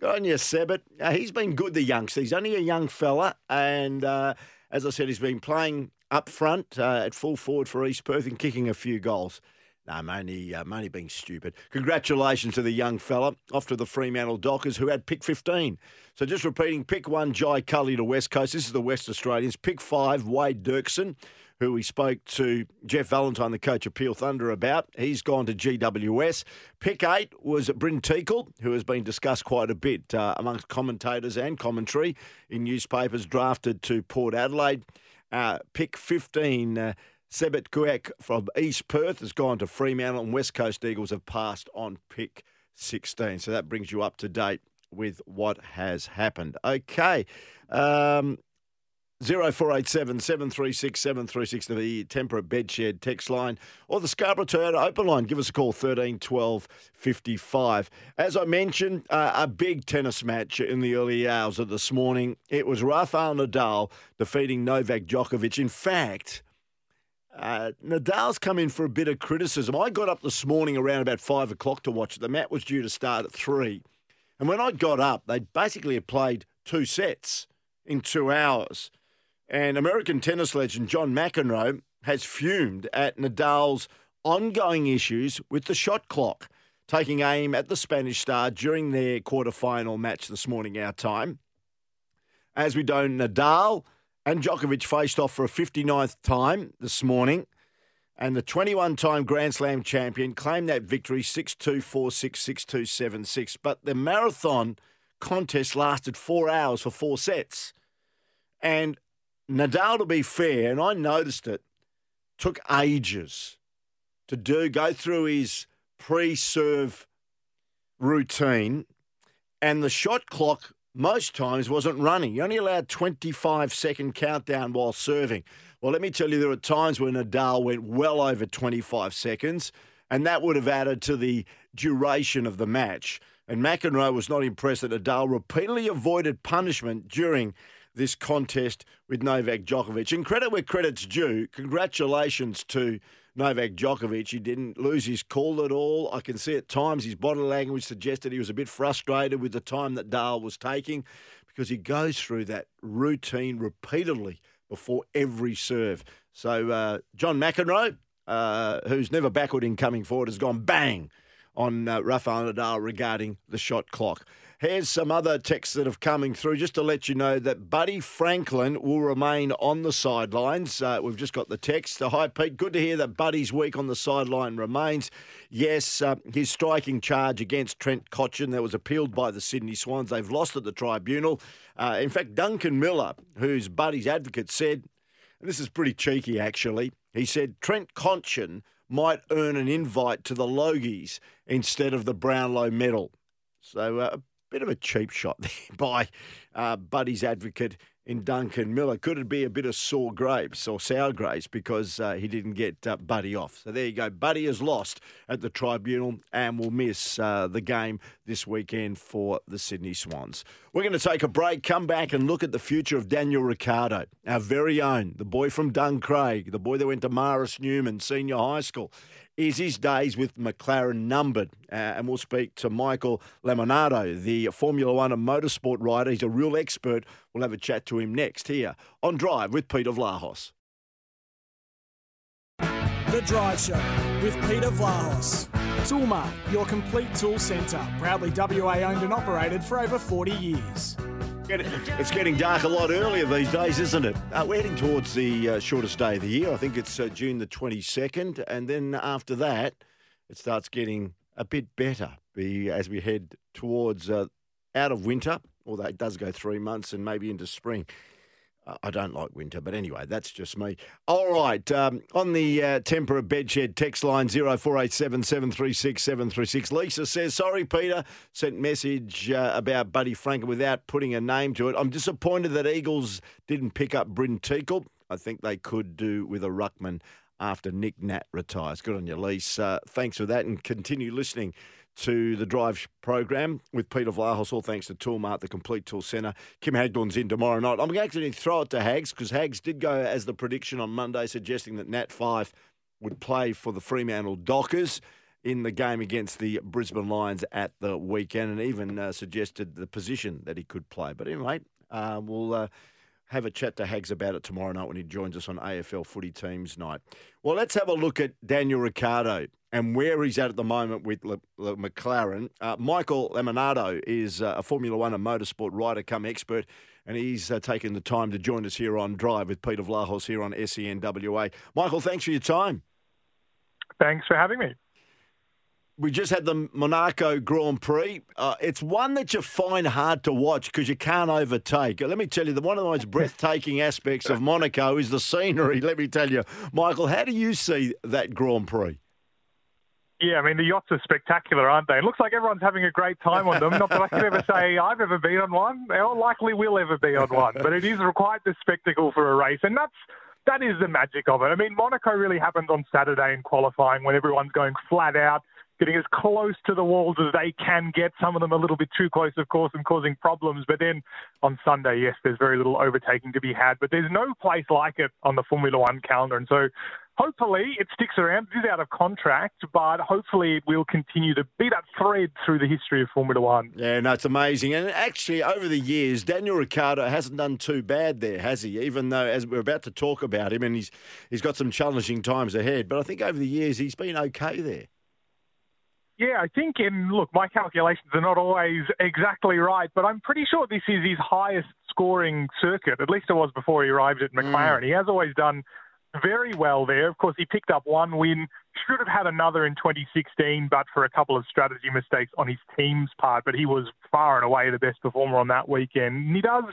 [0.00, 0.80] Good on you, Sebet.
[1.00, 2.20] Uh, he's been good, the youngster.
[2.20, 3.36] He's only a young fella.
[3.48, 4.34] And uh,
[4.70, 8.26] as I said, he's been playing up front uh, at full forward for East Perth
[8.26, 9.40] and kicking a few goals.
[9.88, 11.54] No, I'm only, I'm only being stupid.
[11.70, 15.78] Congratulations to the young fella off to the Fremantle Dockers who had pick 15.
[16.14, 18.52] So just repeating, pick one, Jai Culley to West Coast.
[18.52, 19.56] This is the West Australians.
[19.56, 21.16] Pick five, Wade Dirksen
[21.60, 24.88] who we spoke to Jeff Valentine, the coach of Peel Thunder, about.
[24.96, 26.44] He's gone to GWS.
[26.78, 31.36] Pick eight was Bryn Teakle, who has been discussed quite a bit uh, amongst commentators
[31.36, 32.16] and commentary
[32.48, 34.84] in newspapers, drafted to Port Adelaide.
[35.32, 36.92] Uh, pick 15, uh,
[37.30, 41.68] Sebet Kuek from East Perth has gone to Fremantle, and West Coast Eagles have passed
[41.74, 42.42] on pick
[42.74, 43.40] 16.
[43.40, 44.60] So that brings you up to date
[44.90, 46.56] with what has happened.
[46.64, 47.26] Okay.
[47.68, 48.38] Um,
[49.20, 55.24] 0487 736 736, the Tempur Bedshed text line, or the Scarborough Toyota open line.
[55.24, 57.90] Give us a call, 13 12 55.
[58.16, 62.36] As I mentioned, uh, a big tennis match in the early hours of this morning.
[62.48, 65.58] It was Rafael Nadal defeating Novak Djokovic.
[65.58, 66.44] In fact,
[67.38, 69.76] uh, Nadal's come in for a bit of criticism.
[69.76, 72.20] I got up this morning around about five o'clock to watch it.
[72.20, 73.82] The match was due to start at three.
[74.40, 77.46] And when I got up, they basically had played two sets
[77.86, 78.90] in two hours.
[79.48, 83.88] And American tennis legend John McEnroe has fumed at Nadal's
[84.24, 86.48] ongoing issues with the shot clock,
[86.86, 91.38] taking aim at the Spanish star during their quarter-final match this morning, our time.
[92.54, 93.84] As we don't, Nadal
[94.28, 97.46] and Djokovic faced off for a 59th time this morning,
[98.18, 102.64] and the 21 time Grand Slam champion claimed that victory 6 2 4 6 6
[102.66, 103.56] 2 7 6.
[103.56, 104.76] But the marathon
[105.18, 107.72] contest lasted four hours for four sets.
[108.60, 108.98] And
[109.50, 111.62] Nadal, to be fair, and I noticed it,
[112.36, 113.56] took ages
[114.26, 117.06] to do go through his pre-serve
[117.98, 118.84] routine,
[119.62, 122.34] and the shot clock most times wasn't running.
[122.34, 125.44] You only allowed 25 second countdown while serving.
[125.80, 129.70] Well, let me tell you, there were times when Nadal went well over 25 seconds,
[130.10, 133.20] and that would have added to the duration of the match.
[133.46, 137.54] And McEnroe was not impressed that Nadal repeatedly avoided punishment during
[137.94, 140.12] this contest with Novak Djokovic.
[140.12, 141.46] And credit where credit's due.
[141.52, 142.98] Congratulations to
[143.38, 144.28] Novak Djokovic.
[144.28, 146.10] He didn't lose his cool at all.
[146.12, 149.52] I can see at times his body language suggested he was a bit frustrated with
[149.52, 151.04] the time that Dale was taking
[151.46, 156.04] because he goes through that routine repeatedly before every serve.
[156.32, 157.96] So uh, John McEnroe,
[158.26, 161.10] uh, who's never backward in coming forward, has gone bang
[161.56, 164.26] on uh, Rafael Nadal regarding the shot clock.
[164.60, 168.00] Here's some other texts that have coming through just to let you know that Buddy
[168.00, 170.82] Franklin will remain on the sidelines.
[170.82, 172.02] Uh, we've just got the text.
[172.02, 172.56] Uh, Hi, Pete.
[172.56, 175.12] Good to hear that Buddy's week on the sideline remains.
[175.48, 180.10] Yes, uh, his striking charge against Trent Cotchin that was appealed by the Sydney Swans.
[180.10, 181.40] They've lost at the tribunal.
[181.76, 184.82] Uh, in fact, Duncan Miller, who's Buddy's advocate, said,
[185.38, 190.34] and this is pretty cheeky actually, he said Trent Cotchin might earn an invite to
[190.34, 193.12] the Logies instead of the Brownlow medal.
[193.60, 194.16] So, uh,
[194.50, 196.08] bit of a cheap shot there by
[196.54, 197.76] uh, Buddy's advocate
[198.08, 198.96] in Duncan Miller.
[198.96, 202.54] Could it be a bit of sore grapes or sour grapes because uh, he didn't
[202.54, 203.60] get uh, Buddy off?
[203.62, 204.08] So there you go.
[204.08, 209.40] Buddy is lost at the tribunal and will miss uh, the game this weekend for
[209.46, 210.42] the Sydney Swans.
[210.78, 213.42] We're going to take a break, come back and look at the future of Daniel
[213.42, 217.98] Ricciardo, our very own, the boy from Duncraig, the boy that went to Maris Newman
[217.98, 218.92] Senior High School
[219.36, 221.50] is his days with McLaren numbered?
[221.72, 226.12] Uh, and we'll speak to Michael Lamonato, the Formula One and motorsport rider.
[226.12, 227.04] He's a real expert.
[227.34, 230.52] We'll have a chat to him next here on Drive with Peter Vlahos.
[232.60, 235.57] The Drive Show with Peter Vlahos.
[235.80, 237.84] Toolmart, your complete tool centre.
[237.98, 240.96] Proudly WA owned and operated for over 40 years.
[241.50, 244.16] It's getting dark a lot earlier these days, isn't it?
[244.32, 246.52] Uh, we're heading towards the uh, shortest day of the year.
[246.52, 248.44] I think it's uh, June the 22nd.
[248.48, 249.74] And then after that,
[250.28, 254.26] it starts getting a bit better be, as we head towards uh,
[254.74, 257.86] out of winter, although it does go three months and maybe into spring.
[258.82, 260.76] I don't like winter, but anyway, that's just me.
[261.06, 267.34] All right, um, on the uh, Tempur Bedshed text line 0487 736 736, Lisa says,
[267.34, 271.76] Sorry, Peter, sent message uh, about Buddy Franklin without putting a name to it.
[271.78, 274.86] I'm disappointed that Eagles didn't pick up Bryn Teakle.
[275.10, 277.00] I think they could do with a ruckman
[277.40, 278.82] after Nick Nat retires.
[278.82, 279.64] Good on you, Lisa.
[279.64, 281.54] Uh, thanks for that and continue listening
[281.98, 286.32] to the Drive program with Peter Vlahos, all thanks to Toolmart, the Complete Tool Centre.
[286.60, 287.78] Kim Hagdorn's in tomorrow night.
[287.80, 290.90] I'm actually to throw it to Hags because Hags did go as the prediction on
[290.90, 292.52] Monday, suggesting that Nat Fyfe
[293.00, 295.00] would play for the Fremantle Dockers
[295.42, 299.86] in the game against the Brisbane Lions at the weekend and even uh, suggested the
[299.86, 301.12] position that he could play.
[301.12, 302.54] But anyway, uh, we'll.
[302.54, 302.68] Uh,
[303.30, 306.06] have a chat to Hags about it tomorrow night when he joins us on AFL
[306.06, 307.02] Footy Teams Night.
[307.42, 311.04] Well, let's have a look at Daniel Ricciardo and where he's at at the moment
[311.04, 312.48] with Le- Le- McLaren.
[312.60, 316.66] Uh, Michael Lamonato is uh, a Formula One and motorsport rider come expert,
[317.06, 320.26] and he's uh, taken the time to join us here on Drive with Peter Vlahos
[320.26, 321.52] here on SENWA.
[321.74, 322.82] Michael, thanks for your time.
[324.00, 324.74] Thanks for having me.
[326.00, 328.22] We just had the Monaco Grand Prix.
[328.36, 332.00] Uh, it's one that you find hard to watch because you can't overtake.
[332.00, 335.18] Let me tell you, the one of the most breathtaking aspects of Monaco is the
[335.18, 335.80] scenery.
[335.80, 339.00] Let me tell you, Michael, how do you see that Grand Prix?
[340.20, 341.98] Yeah, I mean, the yachts are spectacular, aren't they?
[341.98, 343.78] It looks like everyone's having a great time on them.
[343.78, 346.98] Not that I can ever say I've ever been on one, or likely will ever
[346.98, 349.60] be on one, but it is quite the spectacle for a race.
[349.62, 349.92] And that's
[350.46, 351.46] that is the magic of it.
[351.46, 355.42] I mean, Monaco really happened on Saturday in qualifying when everyone's going flat out,
[355.78, 358.12] getting as close to the walls as they can get.
[358.20, 360.64] Some of them a little bit too close, of course, and causing problems.
[360.66, 361.02] But then
[361.42, 363.74] on Sunday, yes, there's very little overtaking to be had.
[363.78, 366.36] But there's no place like it on the Formula One calendar.
[366.36, 366.68] And so
[367.18, 368.46] hopefully it sticks around.
[368.54, 372.60] It is out of contract, but hopefully it will continue to be that thread through
[372.60, 373.72] the history of Formula One.
[373.76, 374.72] Yeah, no, it's amazing.
[374.72, 378.78] And actually, over the years, Daniel Ricciardo hasn't done too bad there, has he?
[378.80, 380.90] Even though, as we're about to talk about him, and he's
[381.28, 382.88] he's got some challenging times ahead.
[382.88, 384.86] But I think over the years, he's been okay there.
[386.18, 390.44] Yeah, I think, and look, my calculations are not always exactly right, but I'm pretty
[390.50, 393.00] sure this is his highest scoring circuit.
[393.00, 394.80] At least it was before he arrived at McLaren.
[394.80, 394.84] Mm.
[394.84, 395.62] He has always done
[396.22, 397.08] very well there.
[397.08, 398.46] Of course, he picked up one win.
[398.86, 402.58] Should have had another in 2016, but for a couple of strategy mistakes on his
[402.76, 403.44] team's part.
[403.44, 406.28] But he was far and away the best performer on that weekend.
[406.28, 406.64] And he does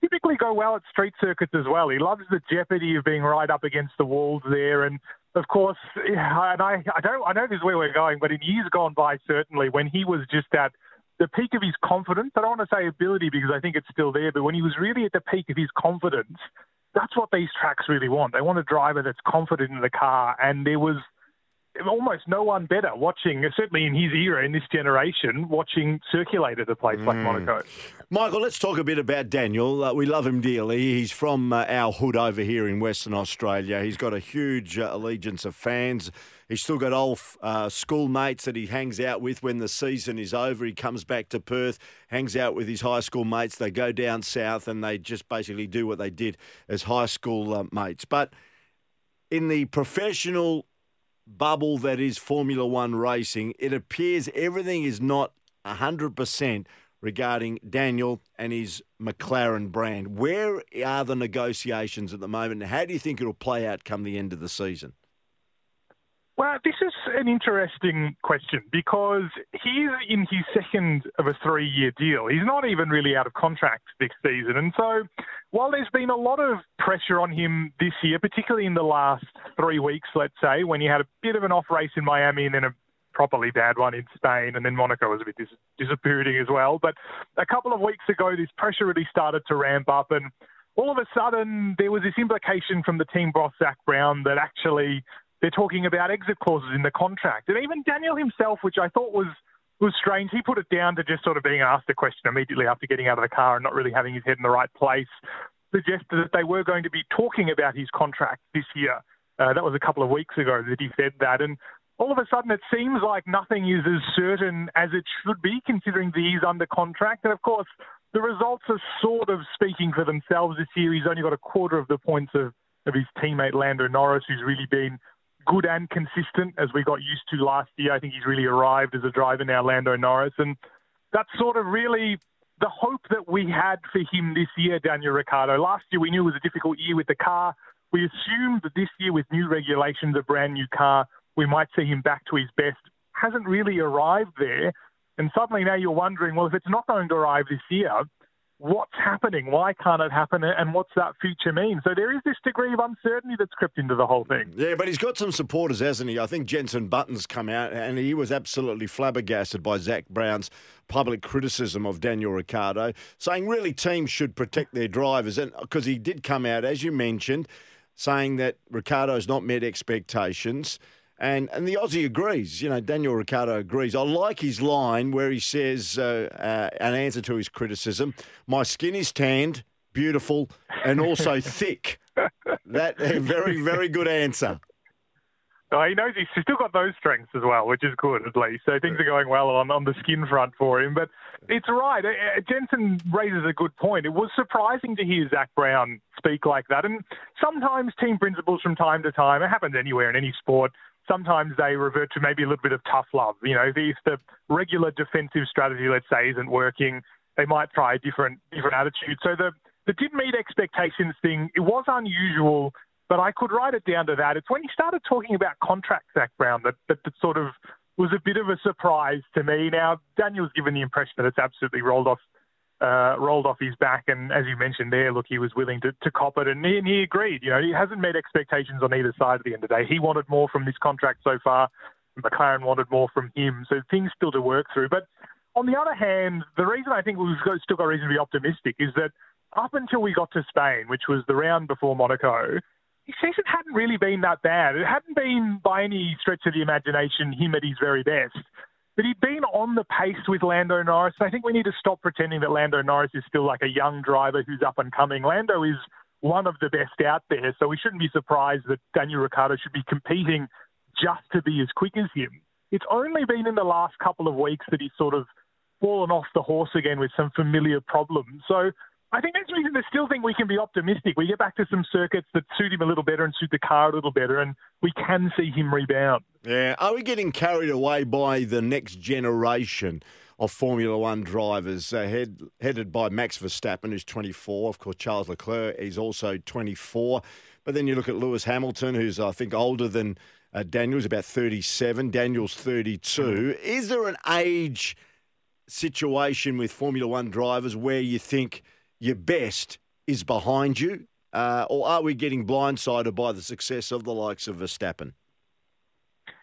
[0.00, 1.88] typically go well at street circuits as well.
[1.88, 4.84] He loves the jeopardy of being right up against the walls there.
[4.84, 4.98] And
[5.34, 8.38] of course, and I, I don't, I know this is where we're going, but in
[8.42, 10.72] years gone by, certainly when he was just at
[11.18, 13.86] the peak of his confidence, I don't want to say ability because I think it's
[13.92, 16.38] still there, but when he was really at the peak of his confidence,
[16.94, 18.32] that's what these tracks really want.
[18.32, 20.96] They want a driver that's confident in the car, and there was
[21.86, 26.68] almost no one better watching, certainly in his era, in this generation, watching circulate at
[26.68, 27.06] a place mm.
[27.06, 27.62] like Monaco.
[28.10, 29.84] Michael, let's talk a bit about Daniel.
[29.84, 30.78] Uh, we love him dearly.
[30.78, 33.82] He's from uh, our hood over here in Western Australia.
[33.82, 36.10] He's got a huge uh, allegiance of fans.
[36.48, 40.34] He's still got old uh, schoolmates that he hangs out with when the season is
[40.34, 40.64] over.
[40.64, 41.78] He comes back to Perth,
[42.08, 43.56] hangs out with his high school mates.
[43.56, 46.36] They go down south and they just basically do what they did
[46.68, 48.04] as high school uh, mates.
[48.04, 48.32] But
[49.30, 50.66] in the professional
[51.38, 55.32] bubble that is Formula One racing, it appears everything is not
[55.64, 56.66] 100%
[57.00, 60.18] regarding Daniel and his McLaren brand.
[60.18, 62.64] Where are the negotiations at the moment?
[62.64, 64.92] How do you think it'll play out come the end of the season?
[66.40, 69.28] Well, this is an interesting question because
[69.62, 72.28] he's in his second of a three year deal.
[72.28, 74.56] He's not even really out of contract this season.
[74.56, 75.02] And so,
[75.50, 79.26] while there's been a lot of pressure on him this year, particularly in the last
[79.54, 82.46] three weeks, let's say, when he had a bit of an off race in Miami
[82.46, 82.74] and then a
[83.12, 86.78] properly bad one in Spain, and then Monaco was a bit dis- disappointing as well.
[86.80, 86.94] But
[87.36, 90.30] a couple of weeks ago, this pressure really started to ramp up, and
[90.74, 94.38] all of a sudden, there was this implication from the team boss, Zak Brown, that
[94.38, 95.04] actually
[95.40, 97.48] they're talking about exit clauses in the contract.
[97.48, 99.28] And even Daniel himself, which I thought was
[99.80, 102.66] was strange, he put it down to just sort of being asked a question immediately
[102.66, 104.72] after getting out of the car and not really having his head in the right
[104.74, 105.08] place.
[105.74, 109.00] Suggested that they were going to be talking about his contract this year.
[109.38, 111.40] Uh, that was a couple of weeks ago that he said that.
[111.40, 111.56] And
[111.96, 115.60] all of a sudden, it seems like nothing is as certain as it should be,
[115.64, 117.24] considering that he's under contract.
[117.24, 117.68] And of course,
[118.12, 120.92] the results are sort of speaking for themselves this year.
[120.92, 122.52] He's only got a quarter of the points of,
[122.86, 124.98] of his teammate Lando Norris, who's really been
[125.46, 127.92] good and consistent as we got used to last year.
[127.92, 130.56] I think he's really arrived as a driver now, Lando Norris, and
[131.12, 132.18] that's sort of really
[132.60, 135.56] the hope that we had for him this year, Daniel Ricciardo.
[135.60, 137.54] Last year we knew it was a difficult year with the car.
[137.92, 141.86] We assumed that this year with new regulations, a brand new car, we might see
[141.86, 142.78] him back to his best.
[143.12, 144.72] hasn't really arrived there.
[145.18, 147.90] And suddenly now you're wondering, well, if it's not going to arrive this year,
[148.60, 149.50] what's happening?
[149.50, 150.44] Why can't it happen?
[150.44, 151.80] And what's that future mean?
[151.82, 154.52] So there is this degree of uncertainty that's crept into the whole thing.
[154.54, 156.18] Yeah, but he's got some supporters, hasn't he?
[156.18, 160.50] I think Jensen Button's come out and he was absolutely flabbergasted by Zak Brown's
[160.88, 165.38] public criticism of Daniel Ricciardo, saying really teams should protect their drivers.
[165.38, 167.48] And because he did come out, as you mentioned,
[167.94, 170.78] saying that Ricciardo's not met expectations.
[171.20, 172.62] And and the Aussie agrees.
[172.62, 173.94] You know, Daniel Ricciardo agrees.
[173.94, 178.14] I like his line where he says, uh, uh, an answer to his criticism,
[178.46, 180.48] "My skin is tanned, beautiful,
[180.84, 181.98] and also thick."
[182.64, 184.60] That a very very good answer.
[185.72, 188.64] Oh, he knows he's still got those strengths as well, which is good at least.
[188.66, 190.94] So things are going well on, on the skin front for him.
[190.94, 191.10] But
[191.48, 192.04] it's right.
[192.04, 192.76] Uh, uh,
[193.12, 194.04] raises a good point.
[194.04, 196.84] It was surprising to hear Zak Brown speak like that.
[196.84, 197.04] And
[197.40, 200.72] sometimes team principals from time to time, it happens anywhere in any sport,
[201.10, 203.34] sometimes they revert to maybe a little bit of tough love.
[203.42, 204.16] You know, if the
[204.48, 207.02] regular defensive strategy, let's say, isn't working,
[207.36, 209.18] they might try a different different attitude.
[209.22, 209.50] So the
[209.86, 212.72] the did meet expectations thing, it was unusual,
[213.08, 214.36] but I could write it down to that.
[214.36, 217.48] It's when he started talking about contract, Zak Brown, that, that, that sort of
[217.96, 219.68] was a bit of a surprise to me.
[219.70, 222.18] Now, Daniel's given the impression that it's absolutely rolled off
[222.80, 224.04] uh, rolled off his back.
[224.08, 226.78] And as you mentioned there, look, he was willing to, to cop it, and he,
[226.78, 227.42] and he agreed.
[227.42, 229.86] You know, he hasn't met expectations on either side at the end of the day.
[229.88, 231.68] He wanted more from this contract so far.
[232.18, 234.88] McLaren wanted more from him, so things still to work through.
[234.88, 235.06] But
[235.54, 238.18] on the other hand, the reason I think we've got, still got reason to be
[238.18, 239.10] optimistic is that
[239.56, 242.58] up until we got to Spain, which was the round before Monaco,
[243.04, 244.76] his season hadn't really been that bad.
[244.76, 248.36] It hadn't been by any stretch of the imagination him at his very best.
[249.00, 251.14] But he'd been on the pace with Lando Norris.
[251.22, 254.02] I think we need to stop pretending that Lando Norris is still like a young
[254.02, 255.22] driver who's up and coming.
[255.22, 255.76] Lando is
[256.20, 259.72] one of the best out there, so we shouldn't be surprised that Daniel Ricciardo should
[259.72, 260.48] be competing
[261.02, 262.42] just to be as quick as him.
[262.72, 265.24] It's only been in the last couple of weeks that he's sort of
[265.80, 268.42] fallen off the horse again with some familiar problems.
[268.48, 268.70] So
[269.12, 271.14] I think that's the reason I still think we can be optimistic.
[271.16, 273.58] We get back to some circuits that suit him a little better and suit the
[273.58, 276.22] car a little better, and we can see him rebound.
[276.44, 276.76] Yeah.
[276.78, 280.02] Are we getting carried away by the next generation
[280.38, 284.68] of Formula One drivers, uh, head, headed by Max Verstappen, who's 24?
[284.68, 287.22] Of course, Charles Leclerc is also 24.
[287.64, 290.18] But then you look at Lewis Hamilton, who's, I think, older than
[290.54, 292.10] uh, Daniel's, about 37.
[292.10, 293.56] Daniel's 32.
[293.60, 294.96] Is there an age
[295.66, 298.62] situation with Formula One drivers where you think–
[299.00, 301.06] your best is behind you?
[301.32, 305.12] Uh, or are we getting blindsided by the success of the likes of Verstappen?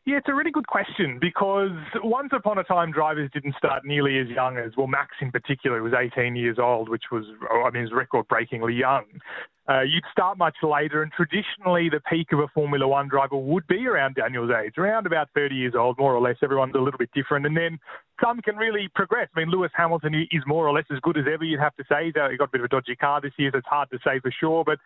[0.08, 4.18] Yeah, it's a really good question because once upon a time, drivers didn't start nearly
[4.20, 7.90] as young as, well, Max in particular was 18 years old, which was, I mean,
[7.92, 9.04] record breakingly young.
[9.68, 13.68] Uh, you'd start much later, and traditionally, the peak of a Formula One driver would
[13.68, 16.38] be around Daniel's age, around about 30 years old, more or less.
[16.42, 17.46] Everyone's a little bit different.
[17.46, 17.78] And then
[18.24, 19.28] some can really progress.
[19.36, 21.84] I mean, Lewis Hamilton is more or less as good as ever, you'd have to
[21.90, 22.06] say.
[22.06, 24.22] He's got a bit of a dodgy car this year, so it's hard to say
[24.22, 24.64] for sure.
[24.64, 24.80] But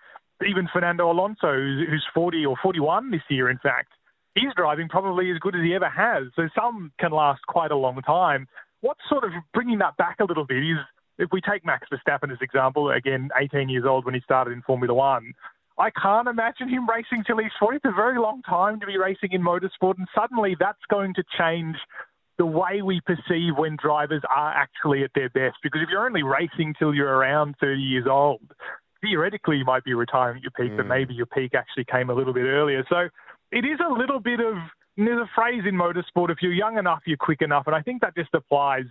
[0.44, 3.92] even Fernando Alonso, who's 40 or 41 this year, in fact,
[4.36, 6.28] he's driving probably as good as he ever has.
[6.36, 8.48] So some can last quite a long time.
[8.82, 10.78] What's sort of bringing that back a little bit is
[11.18, 14.62] if we take Max Verstappen as example, again, 18 years old when he started in
[14.64, 15.34] Formula One.
[15.78, 17.78] I can't imagine him racing till he's 40.
[17.78, 21.24] It's a very long time to be racing in motorsport, and suddenly that's going to
[21.40, 21.76] change
[22.38, 25.58] the way we perceive when drivers are actually at their best.
[25.64, 28.42] Because if you're only racing till you're around 30 years old,
[29.02, 30.78] theoretically you might be retiring at your peak, mm.
[30.78, 32.84] but maybe your peak actually came a little bit earlier.
[32.90, 33.10] So
[33.52, 34.56] it is a little bit of
[34.98, 38.02] there's a phrase in motorsport: if you're young enough, you're quick enough, and I think
[38.02, 38.86] that just applies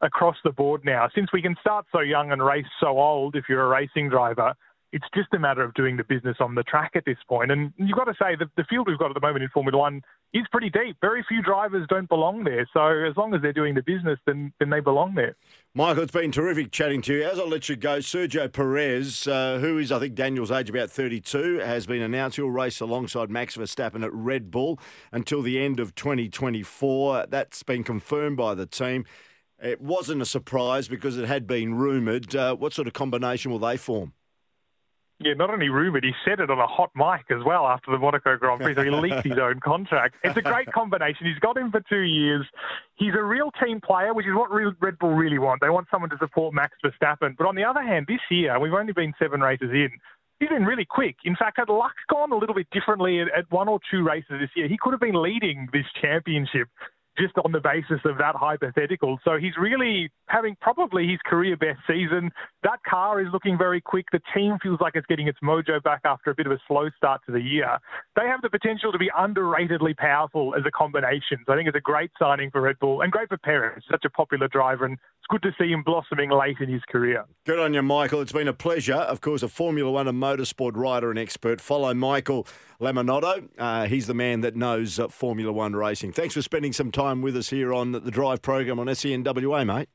[0.00, 1.08] across the board now.
[1.14, 4.54] Since we can start so young and race so old, if you're a racing driver,
[4.92, 7.50] it's just a matter of doing the business on the track at this point.
[7.50, 9.76] And you've got to say that the field we've got at the moment in Formula
[9.78, 10.02] One
[10.34, 10.96] is pretty deep.
[11.00, 12.68] Very few drivers don't belong there.
[12.74, 15.36] So as long as they're doing the business, then, then they belong there.
[15.74, 17.24] Michael, it's been terrific chatting to you.
[17.24, 20.90] As I let you go, Sergio Perez, uh, who is, I think, Daniel's age, about
[20.90, 24.78] 32, has been announced he'll race alongside Max Verstappen at Red Bull
[25.10, 27.26] until the end of 2024.
[27.30, 29.06] That's been confirmed by the team.
[29.62, 32.36] It wasn't a surprise because it had been rumoured.
[32.36, 34.12] Uh, what sort of combination will they form?
[35.24, 37.98] Yeah, not only rumoured, he said it on a hot mic as well after the
[37.98, 40.16] Monaco Grand Prix, so he leaked his own contract.
[40.24, 41.26] It's a great combination.
[41.26, 42.46] He's got him for two years.
[42.96, 45.60] He's a real team player, which is what Red Bull really want.
[45.60, 47.36] They want someone to support Max Verstappen.
[47.36, 49.90] But on the other hand, this year, we've only been seven races in.
[50.40, 51.16] He's been really quick.
[51.24, 54.40] In fact, had luck gone a little bit differently at, at one or two races
[54.40, 56.68] this year, he could have been leading this championship
[57.18, 59.18] just on the basis of that hypothetical.
[59.24, 62.30] So he's really having probably his career best season.
[62.62, 64.06] That car is looking very quick.
[64.12, 66.88] The team feels like it's getting its mojo back after a bit of a slow
[66.96, 67.78] start to the year.
[68.16, 71.38] They have the potential to be underratedly powerful as a combination.
[71.46, 74.04] So I think it's a great signing for Red Bull and great for Perez, such
[74.04, 77.24] a popular driver, and it's good to see him blossoming late in his career.
[77.44, 78.20] Good on you, Michael.
[78.22, 78.94] It's been a pleasure.
[78.94, 81.60] Of course, a Formula One and motorsport rider and expert.
[81.60, 82.46] Follow Michael
[82.80, 83.48] Lamonato.
[83.56, 86.12] Uh, he's the man that knows uh, Formula One racing.
[86.12, 89.88] Thanks for spending some time with us here on the Drive program on SENWA, mate.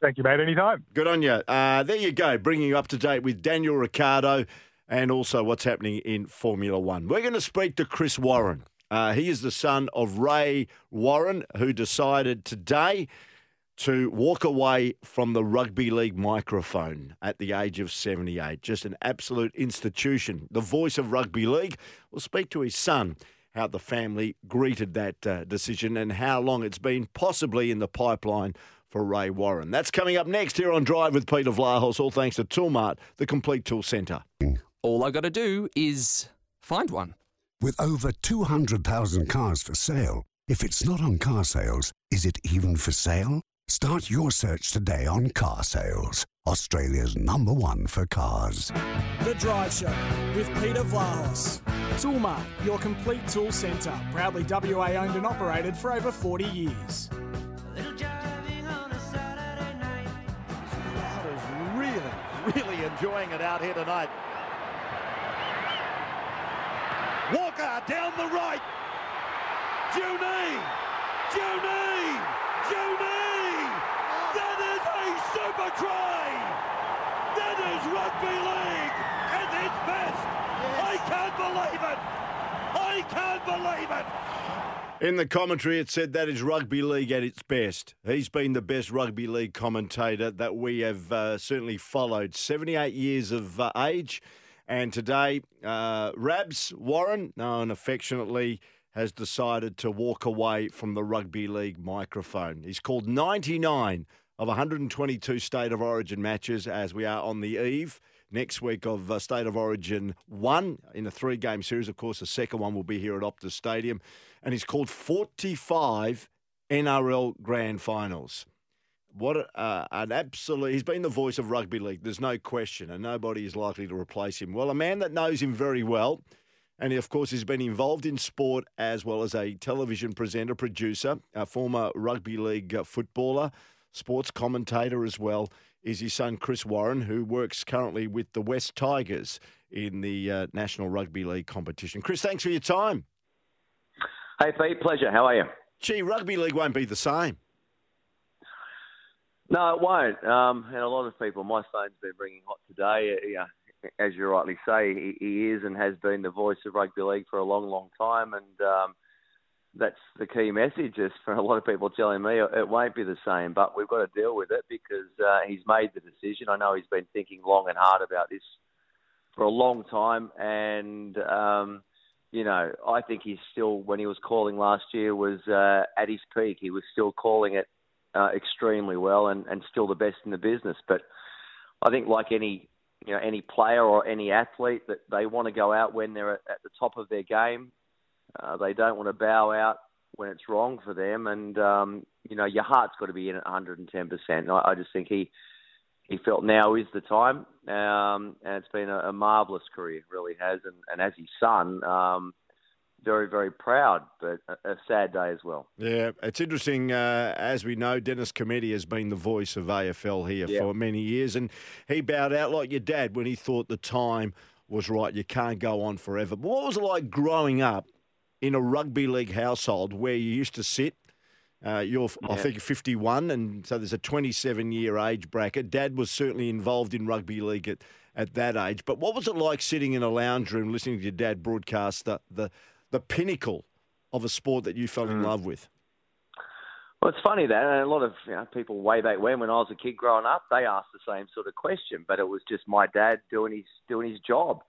[0.00, 0.40] Thank you, mate.
[0.40, 0.84] Anytime.
[0.94, 1.42] Good on you.
[1.46, 4.46] Uh, there you go, bringing you up to date with Daniel Ricciardo
[4.88, 7.06] and also what's happening in Formula One.
[7.06, 8.64] We're going to speak to Chris Warren.
[8.90, 13.06] Uh, he is the son of Ray Warren, who decided today
[13.76, 18.62] to walk away from the rugby league microphone at the age of 78.
[18.62, 20.48] Just an absolute institution.
[20.50, 21.76] The voice of rugby league
[22.10, 23.16] will speak to his son
[23.54, 27.88] how the family greeted that uh, decision and how long it's been possibly in the
[27.88, 28.54] pipeline
[28.88, 29.70] for Ray Warren.
[29.70, 33.26] That's coming up next here on Drive with Peter Vlahos, all thanks to Toolmart, the
[33.26, 34.22] complete tool centre.
[34.82, 36.28] All I got to do is
[36.60, 37.14] find one.
[37.60, 42.90] With over 200,000 cars for sale, if it's not on carsales, is it even for
[42.90, 43.42] sale?
[43.70, 48.72] Start your search today on Carsales, Australia's number one for cars.
[49.22, 49.94] The Drive Show
[50.34, 51.60] with Peter Vlahos.
[51.92, 53.96] Toolmart, your complete tool centre.
[54.10, 57.10] Proudly WA owned and operated for over 40 years.
[57.76, 57.92] Crowd
[61.32, 61.42] is
[61.78, 62.02] really,
[62.56, 64.10] really enjoying it out here tonight.
[67.32, 68.60] Walker down the right.
[69.92, 70.58] Junee!
[71.30, 72.18] Junee!
[72.68, 73.29] Junee!
[74.60, 76.24] That is a super try!
[77.40, 78.96] That is rugby league
[79.40, 80.22] at its best!
[80.84, 82.00] I can't believe it!
[82.76, 84.06] I can't believe it!
[85.00, 87.94] In the commentary, it said that is rugby league at its best.
[88.04, 92.34] He's been the best rugby league commentator that we have uh, certainly followed.
[92.34, 94.20] 78 years of uh, age.
[94.68, 101.48] And today, uh, Rabs Warren, known affectionately, has decided to walk away from the rugby
[101.48, 102.62] league microphone.
[102.64, 104.06] He's called 99
[104.40, 109.10] of 122 State of Origin matches as we are on the eve next week of
[109.10, 111.90] uh, State of Origin 1 in a three game series.
[111.90, 114.00] Of course, the second one will be here at Optus Stadium.
[114.42, 116.30] And he's called 45
[116.70, 118.46] NRL Grand Finals.
[119.12, 120.72] What uh, an absolute.
[120.72, 122.02] He's been the voice of rugby league.
[122.02, 124.54] There's no question, and nobody is likely to replace him.
[124.54, 126.22] Well, a man that knows him very well.
[126.78, 131.18] And of course, he's been involved in sport as well as a television presenter, producer,
[131.34, 133.50] a former rugby league uh, footballer,
[133.92, 135.48] sports commentator as well,
[135.82, 140.46] is his son Chris Warren, who works currently with the West Tigers in the uh,
[140.52, 142.02] National Rugby League competition.
[142.02, 143.04] Chris, thanks for your time.
[144.38, 145.10] Hey, Pete, pleasure.
[145.10, 145.44] How are you?
[145.80, 147.36] Gee, rugby league won't be the same.
[149.48, 150.22] No, it won't.
[150.24, 153.16] Um, and a lot of people, my phone's been ringing hot today.
[153.16, 156.74] Uh, yeah, as you rightly say, he, he, is and has been the voice of
[156.74, 158.34] rugby league for a long, long time.
[158.34, 158.94] And um,
[159.74, 163.04] that's the key message is for a lot of people telling me it won't be
[163.04, 166.48] the same, but we've got to deal with it because uh, he's made the decision.
[166.48, 168.42] I know he's been thinking long and hard about this
[169.34, 170.30] for a long time.
[170.38, 171.82] And, um,
[172.32, 176.08] you know, I think he's still, when he was calling last year, was uh, at
[176.08, 176.58] his peak.
[176.60, 177.66] He was still calling it
[178.14, 180.76] uh, extremely well and, and still the best in the business.
[180.88, 181.02] But
[181.82, 182.68] I think, like any
[183.06, 186.34] you know any player or any athlete, that they want to go out when they're
[186.34, 187.72] at, at the top of their game.
[188.38, 189.78] Uh, they don't want to bow out
[190.16, 193.36] when it's wrong for them, and um, you know your heart's got to be in
[193.36, 194.50] at 110 percent.
[194.50, 195.30] I, I just think he
[196.08, 200.34] he felt now is the time, um, and it's been a, a marvelous career, really
[200.40, 200.58] has.
[200.64, 202.34] And, and as his son, um,
[203.04, 205.68] very, very proud, but a, a, sad day as well.
[205.78, 206.90] Yeah, it's interesting.
[206.90, 210.58] Uh, as we know, Dennis Cometti has been the voice of AFL here yeah.
[210.58, 211.48] for many years, and
[211.86, 214.34] he bowed out like your dad when he thought the time
[214.68, 215.14] was right.
[215.14, 216.34] You can't go on forever.
[216.34, 217.86] But what was it like growing up
[218.40, 220.94] in a rugby league household where you used to sit?
[221.64, 222.32] Uh, you're, yeah.
[222.32, 225.70] I think, 51, and so there's a 27 year age bracket.
[225.70, 227.78] Dad was certainly involved in rugby league at,
[228.16, 228.84] at that age.
[228.86, 232.06] But what was it like sitting in a lounge room listening to your dad broadcast
[232.06, 232.50] the, the
[232.90, 233.64] the pinnacle
[234.12, 235.24] of a sport that you fell in mm.
[235.24, 235.68] love with?
[237.00, 239.54] Well, it's funny that a lot of you know, people way back when, when I
[239.54, 242.42] was a kid growing up, they asked the same sort of question, but it was
[242.46, 244.60] just my dad doing his doing his job.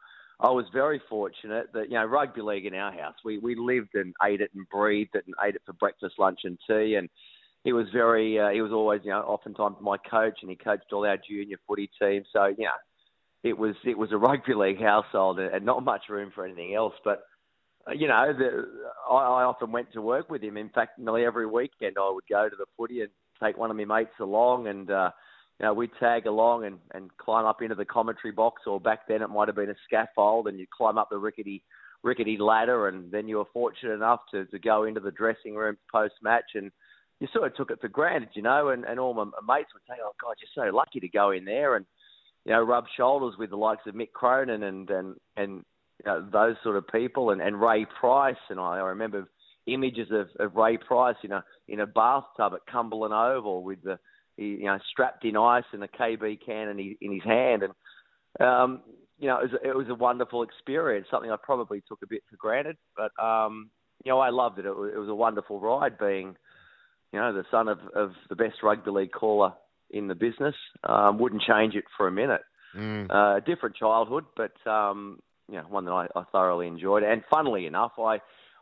[0.41, 3.93] I was very fortunate that you know rugby league in our house, we we lived
[3.93, 7.09] and ate it and breathed it and ate it for breakfast, lunch, and tea, and
[7.63, 10.91] he was very uh, he was always you know oftentimes my coach, and he coached
[10.91, 12.25] all our junior footy teams.
[12.33, 12.71] So you know,
[13.43, 16.93] it was it was a rugby league household and not much room for anything else,
[17.05, 17.23] but
[17.93, 18.67] you know, the,
[19.09, 20.57] I, I often went to work with him.
[20.57, 23.09] In fact, nearly every weekend I would go to the footy and
[23.43, 25.11] take one of my mates along, and uh,
[25.61, 29.07] you know, we'd tag along and, and climb up into the commentary box, or back
[29.07, 31.63] then it might have been a scaffold, and you'd climb up the rickety
[32.03, 35.77] rickety ladder, and then you were fortunate enough to, to go into the dressing room
[35.91, 36.71] post match, and
[37.19, 39.83] you sort of took it for granted, you know, and, and all my mates would
[39.87, 41.85] say, "Oh God, you're so lucky to go in there," and
[42.43, 45.63] you know, rub shoulders with the likes of Mick Cronin and and and
[46.03, 49.27] you know, those sort of people, and, and Ray Price, and I, I remember
[49.67, 53.99] images of, of Ray Price, you know, in a bathtub at Cumberland Oval with the
[54.45, 57.73] you know strapped in ice and a KB can in his, in his hand, and
[58.45, 58.81] um,
[59.19, 61.07] you know it was, it was a wonderful experience.
[61.09, 63.69] Something I probably took a bit for granted, but um,
[64.03, 64.65] you know I loved it.
[64.65, 66.35] It was, it was a wonderful ride being
[67.13, 69.53] you know the son of, of the best rugby league caller
[69.89, 70.55] in the business.
[70.83, 72.41] Um, wouldn't change it for a minute.
[72.75, 73.07] Mm.
[73.09, 75.19] Uh, different childhood, but um,
[75.49, 77.03] you know, one that I, I thoroughly enjoyed.
[77.03, 78.19] And funnily enough, I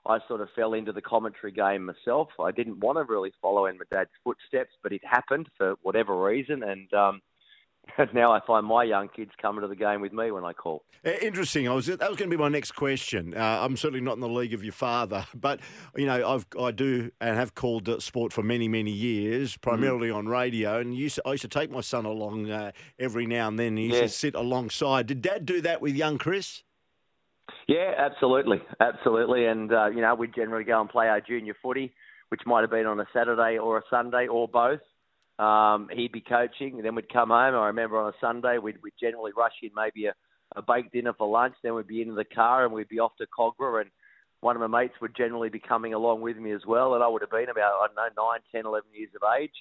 [0.10, 2.30] I sort of fell into the commentary game myself.
[2.40, 6.20] I didn't want to really follow in my dad's footsteps, but it happened for whatever
[6.20, 7.22] reason, and um,
[8.14, 10.84] now I find my young kids coming to the game with me when I call.
[11.04, 11.68] Interesting.
[11.70, 13.34] I was that was going to be my next question.
[13.36, 15.60] Uh, I'm certainly not in the league of your father, but
[15.96, 20.28] you know I've I do and have called sport for many many years, primarily on
[20.28, 20.80] radio.
[20.80, 23.78] And used to, I used to take my son along uh, every now and then.
[23.78, 24.02] He used Yeah.
[24.02, 25.08] to sit alongside.
[25.08, 26.64] Did Dad do that with young Chris?
[27.68, 29.46] Yeah, absolutely, absolutely.
[29.46, 31.94] And uh, you know, we'd generally go and play our junior footy,
[32.30, 34.80] which might have been on a Saturday or a Sunday or both.
[35.40, 37.56] Um, he'd be coaching, and then we'd come home.
[37.56, 40.14] I remember on a Sunday, we'd, we'd generally rush in maybe a,
[40.56, 41.56] a baked dinner for lunch.
[41.64, 43.90] Then we'd be into the car and we'd be off to Kogarah, and
[44.42, 46.94] one of my mates would generally be coming along with me as well.
[46.94, 49.54] And I would have been about I don't know nine, ten, eleven years of age,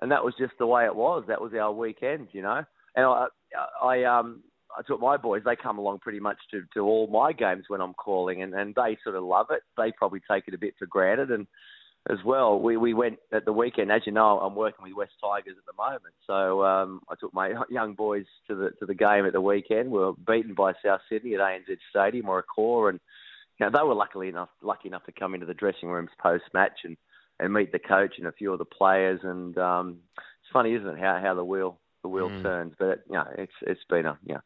[0.00, 1.24] and that was just the way it was.
[1.28, 2.64] That was our weekend, you know.
[2.96, 3.26] And I,
[3.80, 4.42] I um,
[4.78, 5.42] I took my boys.
[5.44, 8.74] They come along pretty much to, to all my games when I'm calling, and, and
[8.74, 9.62] they sort of love it.
[9.76, 11.46] They probably take it a bit for granted, and
[12.10, 13.92] as well, we we went at the weekend.
[13.92, 17.32] As you know, I'm working with West Tigers at the moment, so um, I took
[17.32, 19.90] my young boys to the to the game at the weekend.
[19.90, 22.98] We were beaten by South Sydney at ANZ Stadium or Accor, and
[23.58, 26.44] you know they were luckily enough lucky enough to come into the dressing rooms post
[26.52, 26.96] match and
[27.38, 29.20] and meet the coach and a few of the players.
[29.22, 32.42] And um, it's funny, isn't it, how how the wheel the wheel Mm.
[32.42, 32.74] turns?
[32.78, 34.42] But you know, it's it's been a you know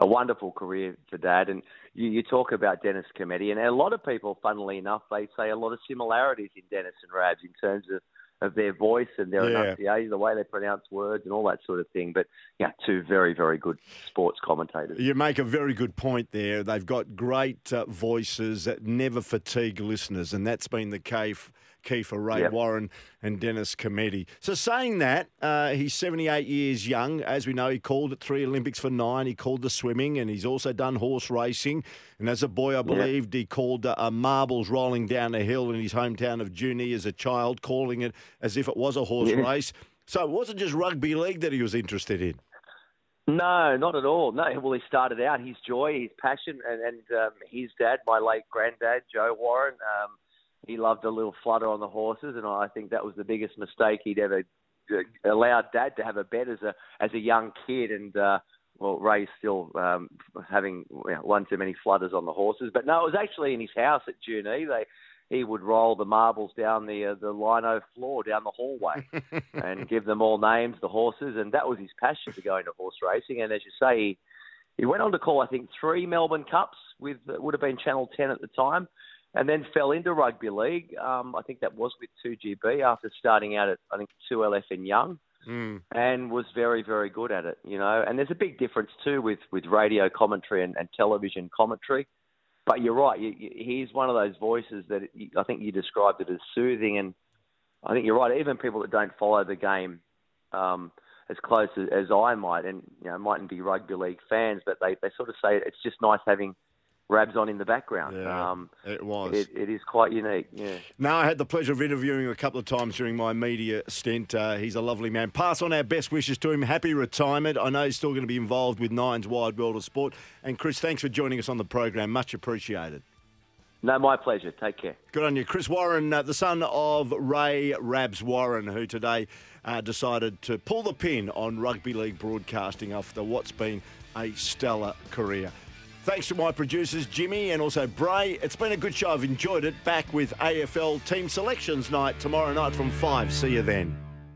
[0.00, 1.48] a wonderful career for Dad.
[1.48, 1.62] And
[1.94, 5.50] you, you talk about Dennis Cometti, and a lot of people, funnily enough, they say
[5.50, 8.00] a lot of similarities in Dennis and Rabs in terms of,
[8.40, 9.62] of their voice and their Yeah.
[9.62, 12.12] enunciation, the way they pronounce words, and all that sort of thing.
[12.12, 12.28] But
[12.60, 15.00] yeah, two very, very good sports commentators.
[15.00, 16.62] You make a very good point there.
[16.62, 21.50] They've got great uh, voices that never fatigue listeners, and that's been the case.
[21.88, 22.52] Key for Ray Yep.
[22.52, 22.90] Warren
[23.22, 24.26] and Dennis Cometti.
[24.40, 27.22] So, saying that, uh, he's 78 years young.
[27.22, 29.26] As we know, he called at three Olympics for nine.
[29.26, 31.82] He called the swimming, and he's also done horse racing.
[32.18, 35.80] And as a boy, I believed he called uh, marbles rolling down a hill in
[35.80, 39.30] his hometown of Junee as a child, calling it as if it was a horse
[39.30, 39.36] Yeah.
[39.36, 39.72] race.
[40.06, 42.34] So, it wasn't just rugby league that he was interested in.
[43.26, 44.32] No, not at all.
[44.32, 48.18] No, well, he started out his joy, his passion, and, and um, his dad, my
[48.18, 50.10] late granddad, Joe Warren, um,
[50.68, 53.58] he loved a little flutter on the horses, and I think that was the biggest
[53.58, 54.44] mistake he'd ever
[54.92, 58.38] uh, allowed Dad to have a bet as a as a young kid, and uh,
[58.78, 60.08] well, Ray's still um,
[60.48, 62.70] having you know, one too many flutters on the horses.
[62.72, 64.66] But no, it was actually in his house at Junee.
[64.66, 64.84] They
[65.30, 69.06] he would roll the marbles down the uh, the lino floor down the hallway
[69.54, 72.72] and give them all names, the horses, and that was his passion to go into
[72.76, 73.42] horse racing.
[73.42, 74.18] And as you say, he,
[74.76, 77.78] he went on to call I think three Melbourne Cups with uh, would have been
[77.78, 78.88] Channel Ten at the time,
[79.34, 80.94] and then fell into rugby league.
[80.96, 84.86] Um, I think that was with 2GB after starting out at I think 2LF in
[84.86, 85.80] Young Mm.
[85.94, 88.04] and was very, very good at it, you know.
[88.06, 92.06] And there's a big difference too with, with radio commentary and, and television commentary.
[92.66, 93.18] But you're right.
[93.18, 96.38] You, you, he's one of those voices that you, I think you described it as
[96.54, 97.14] soothing, and
[97.82, 98.38] I think you're right.
[98.38, 100.00] Even people that don't follow the game
[100.52, 100.92] um,
[101.30, 104.76] as close as, as I might, and you know, mightn't be rugby league fans, but
[104.82, 106.54] they, they sort of say it's just nice having
[107.10, 108.16] Rabs on in the background.
[108.16, 109.34] Yeah, um, it was.
[109.34, 110.46] It, it is quite unique.
[110.52, 110.76] Yeah.
[110.98, 113.82] No, I had the pleasure of interviewing him a couple of times during my media
[113.88, 114.34] stint.
[114.34, 115.30] Uh, he's a lovely man.
[115.30, 116.60] Pass on our best wishes to him.
[116.60, 117.56] Happy retirement.
[117.58, 120.12] I know he's still going to be involved with Nine's Wide World of Sport.
[120.42, 122.10] And Chris, thanks for joining us on the program.
[122.10, 123.02] Much appreciated.
[123.82, 124.50] No, my pleasure.
[124.50, 124.96] Take care.
[125.12, 125.46] Good on you.
[125.46, 129.28] Chris Warren, uh, the son of Ray Rabs Warren, who today
[129.64, 133.80] uh, decided to pull the pin on rugby league broadcasting after what's been
[134.14, 135.52] a stellar career.
[136.08, 138.38] Thanks to my producers, Jimmy and also Bray.
[138.40, 139.10] It's been a good show.
[139.10, 139.74] I've enjoyed it.
[139.84, 143.30] Back with AFL Team Selections Night tomorrow night from 5.
[143.30, 144.07] See you then.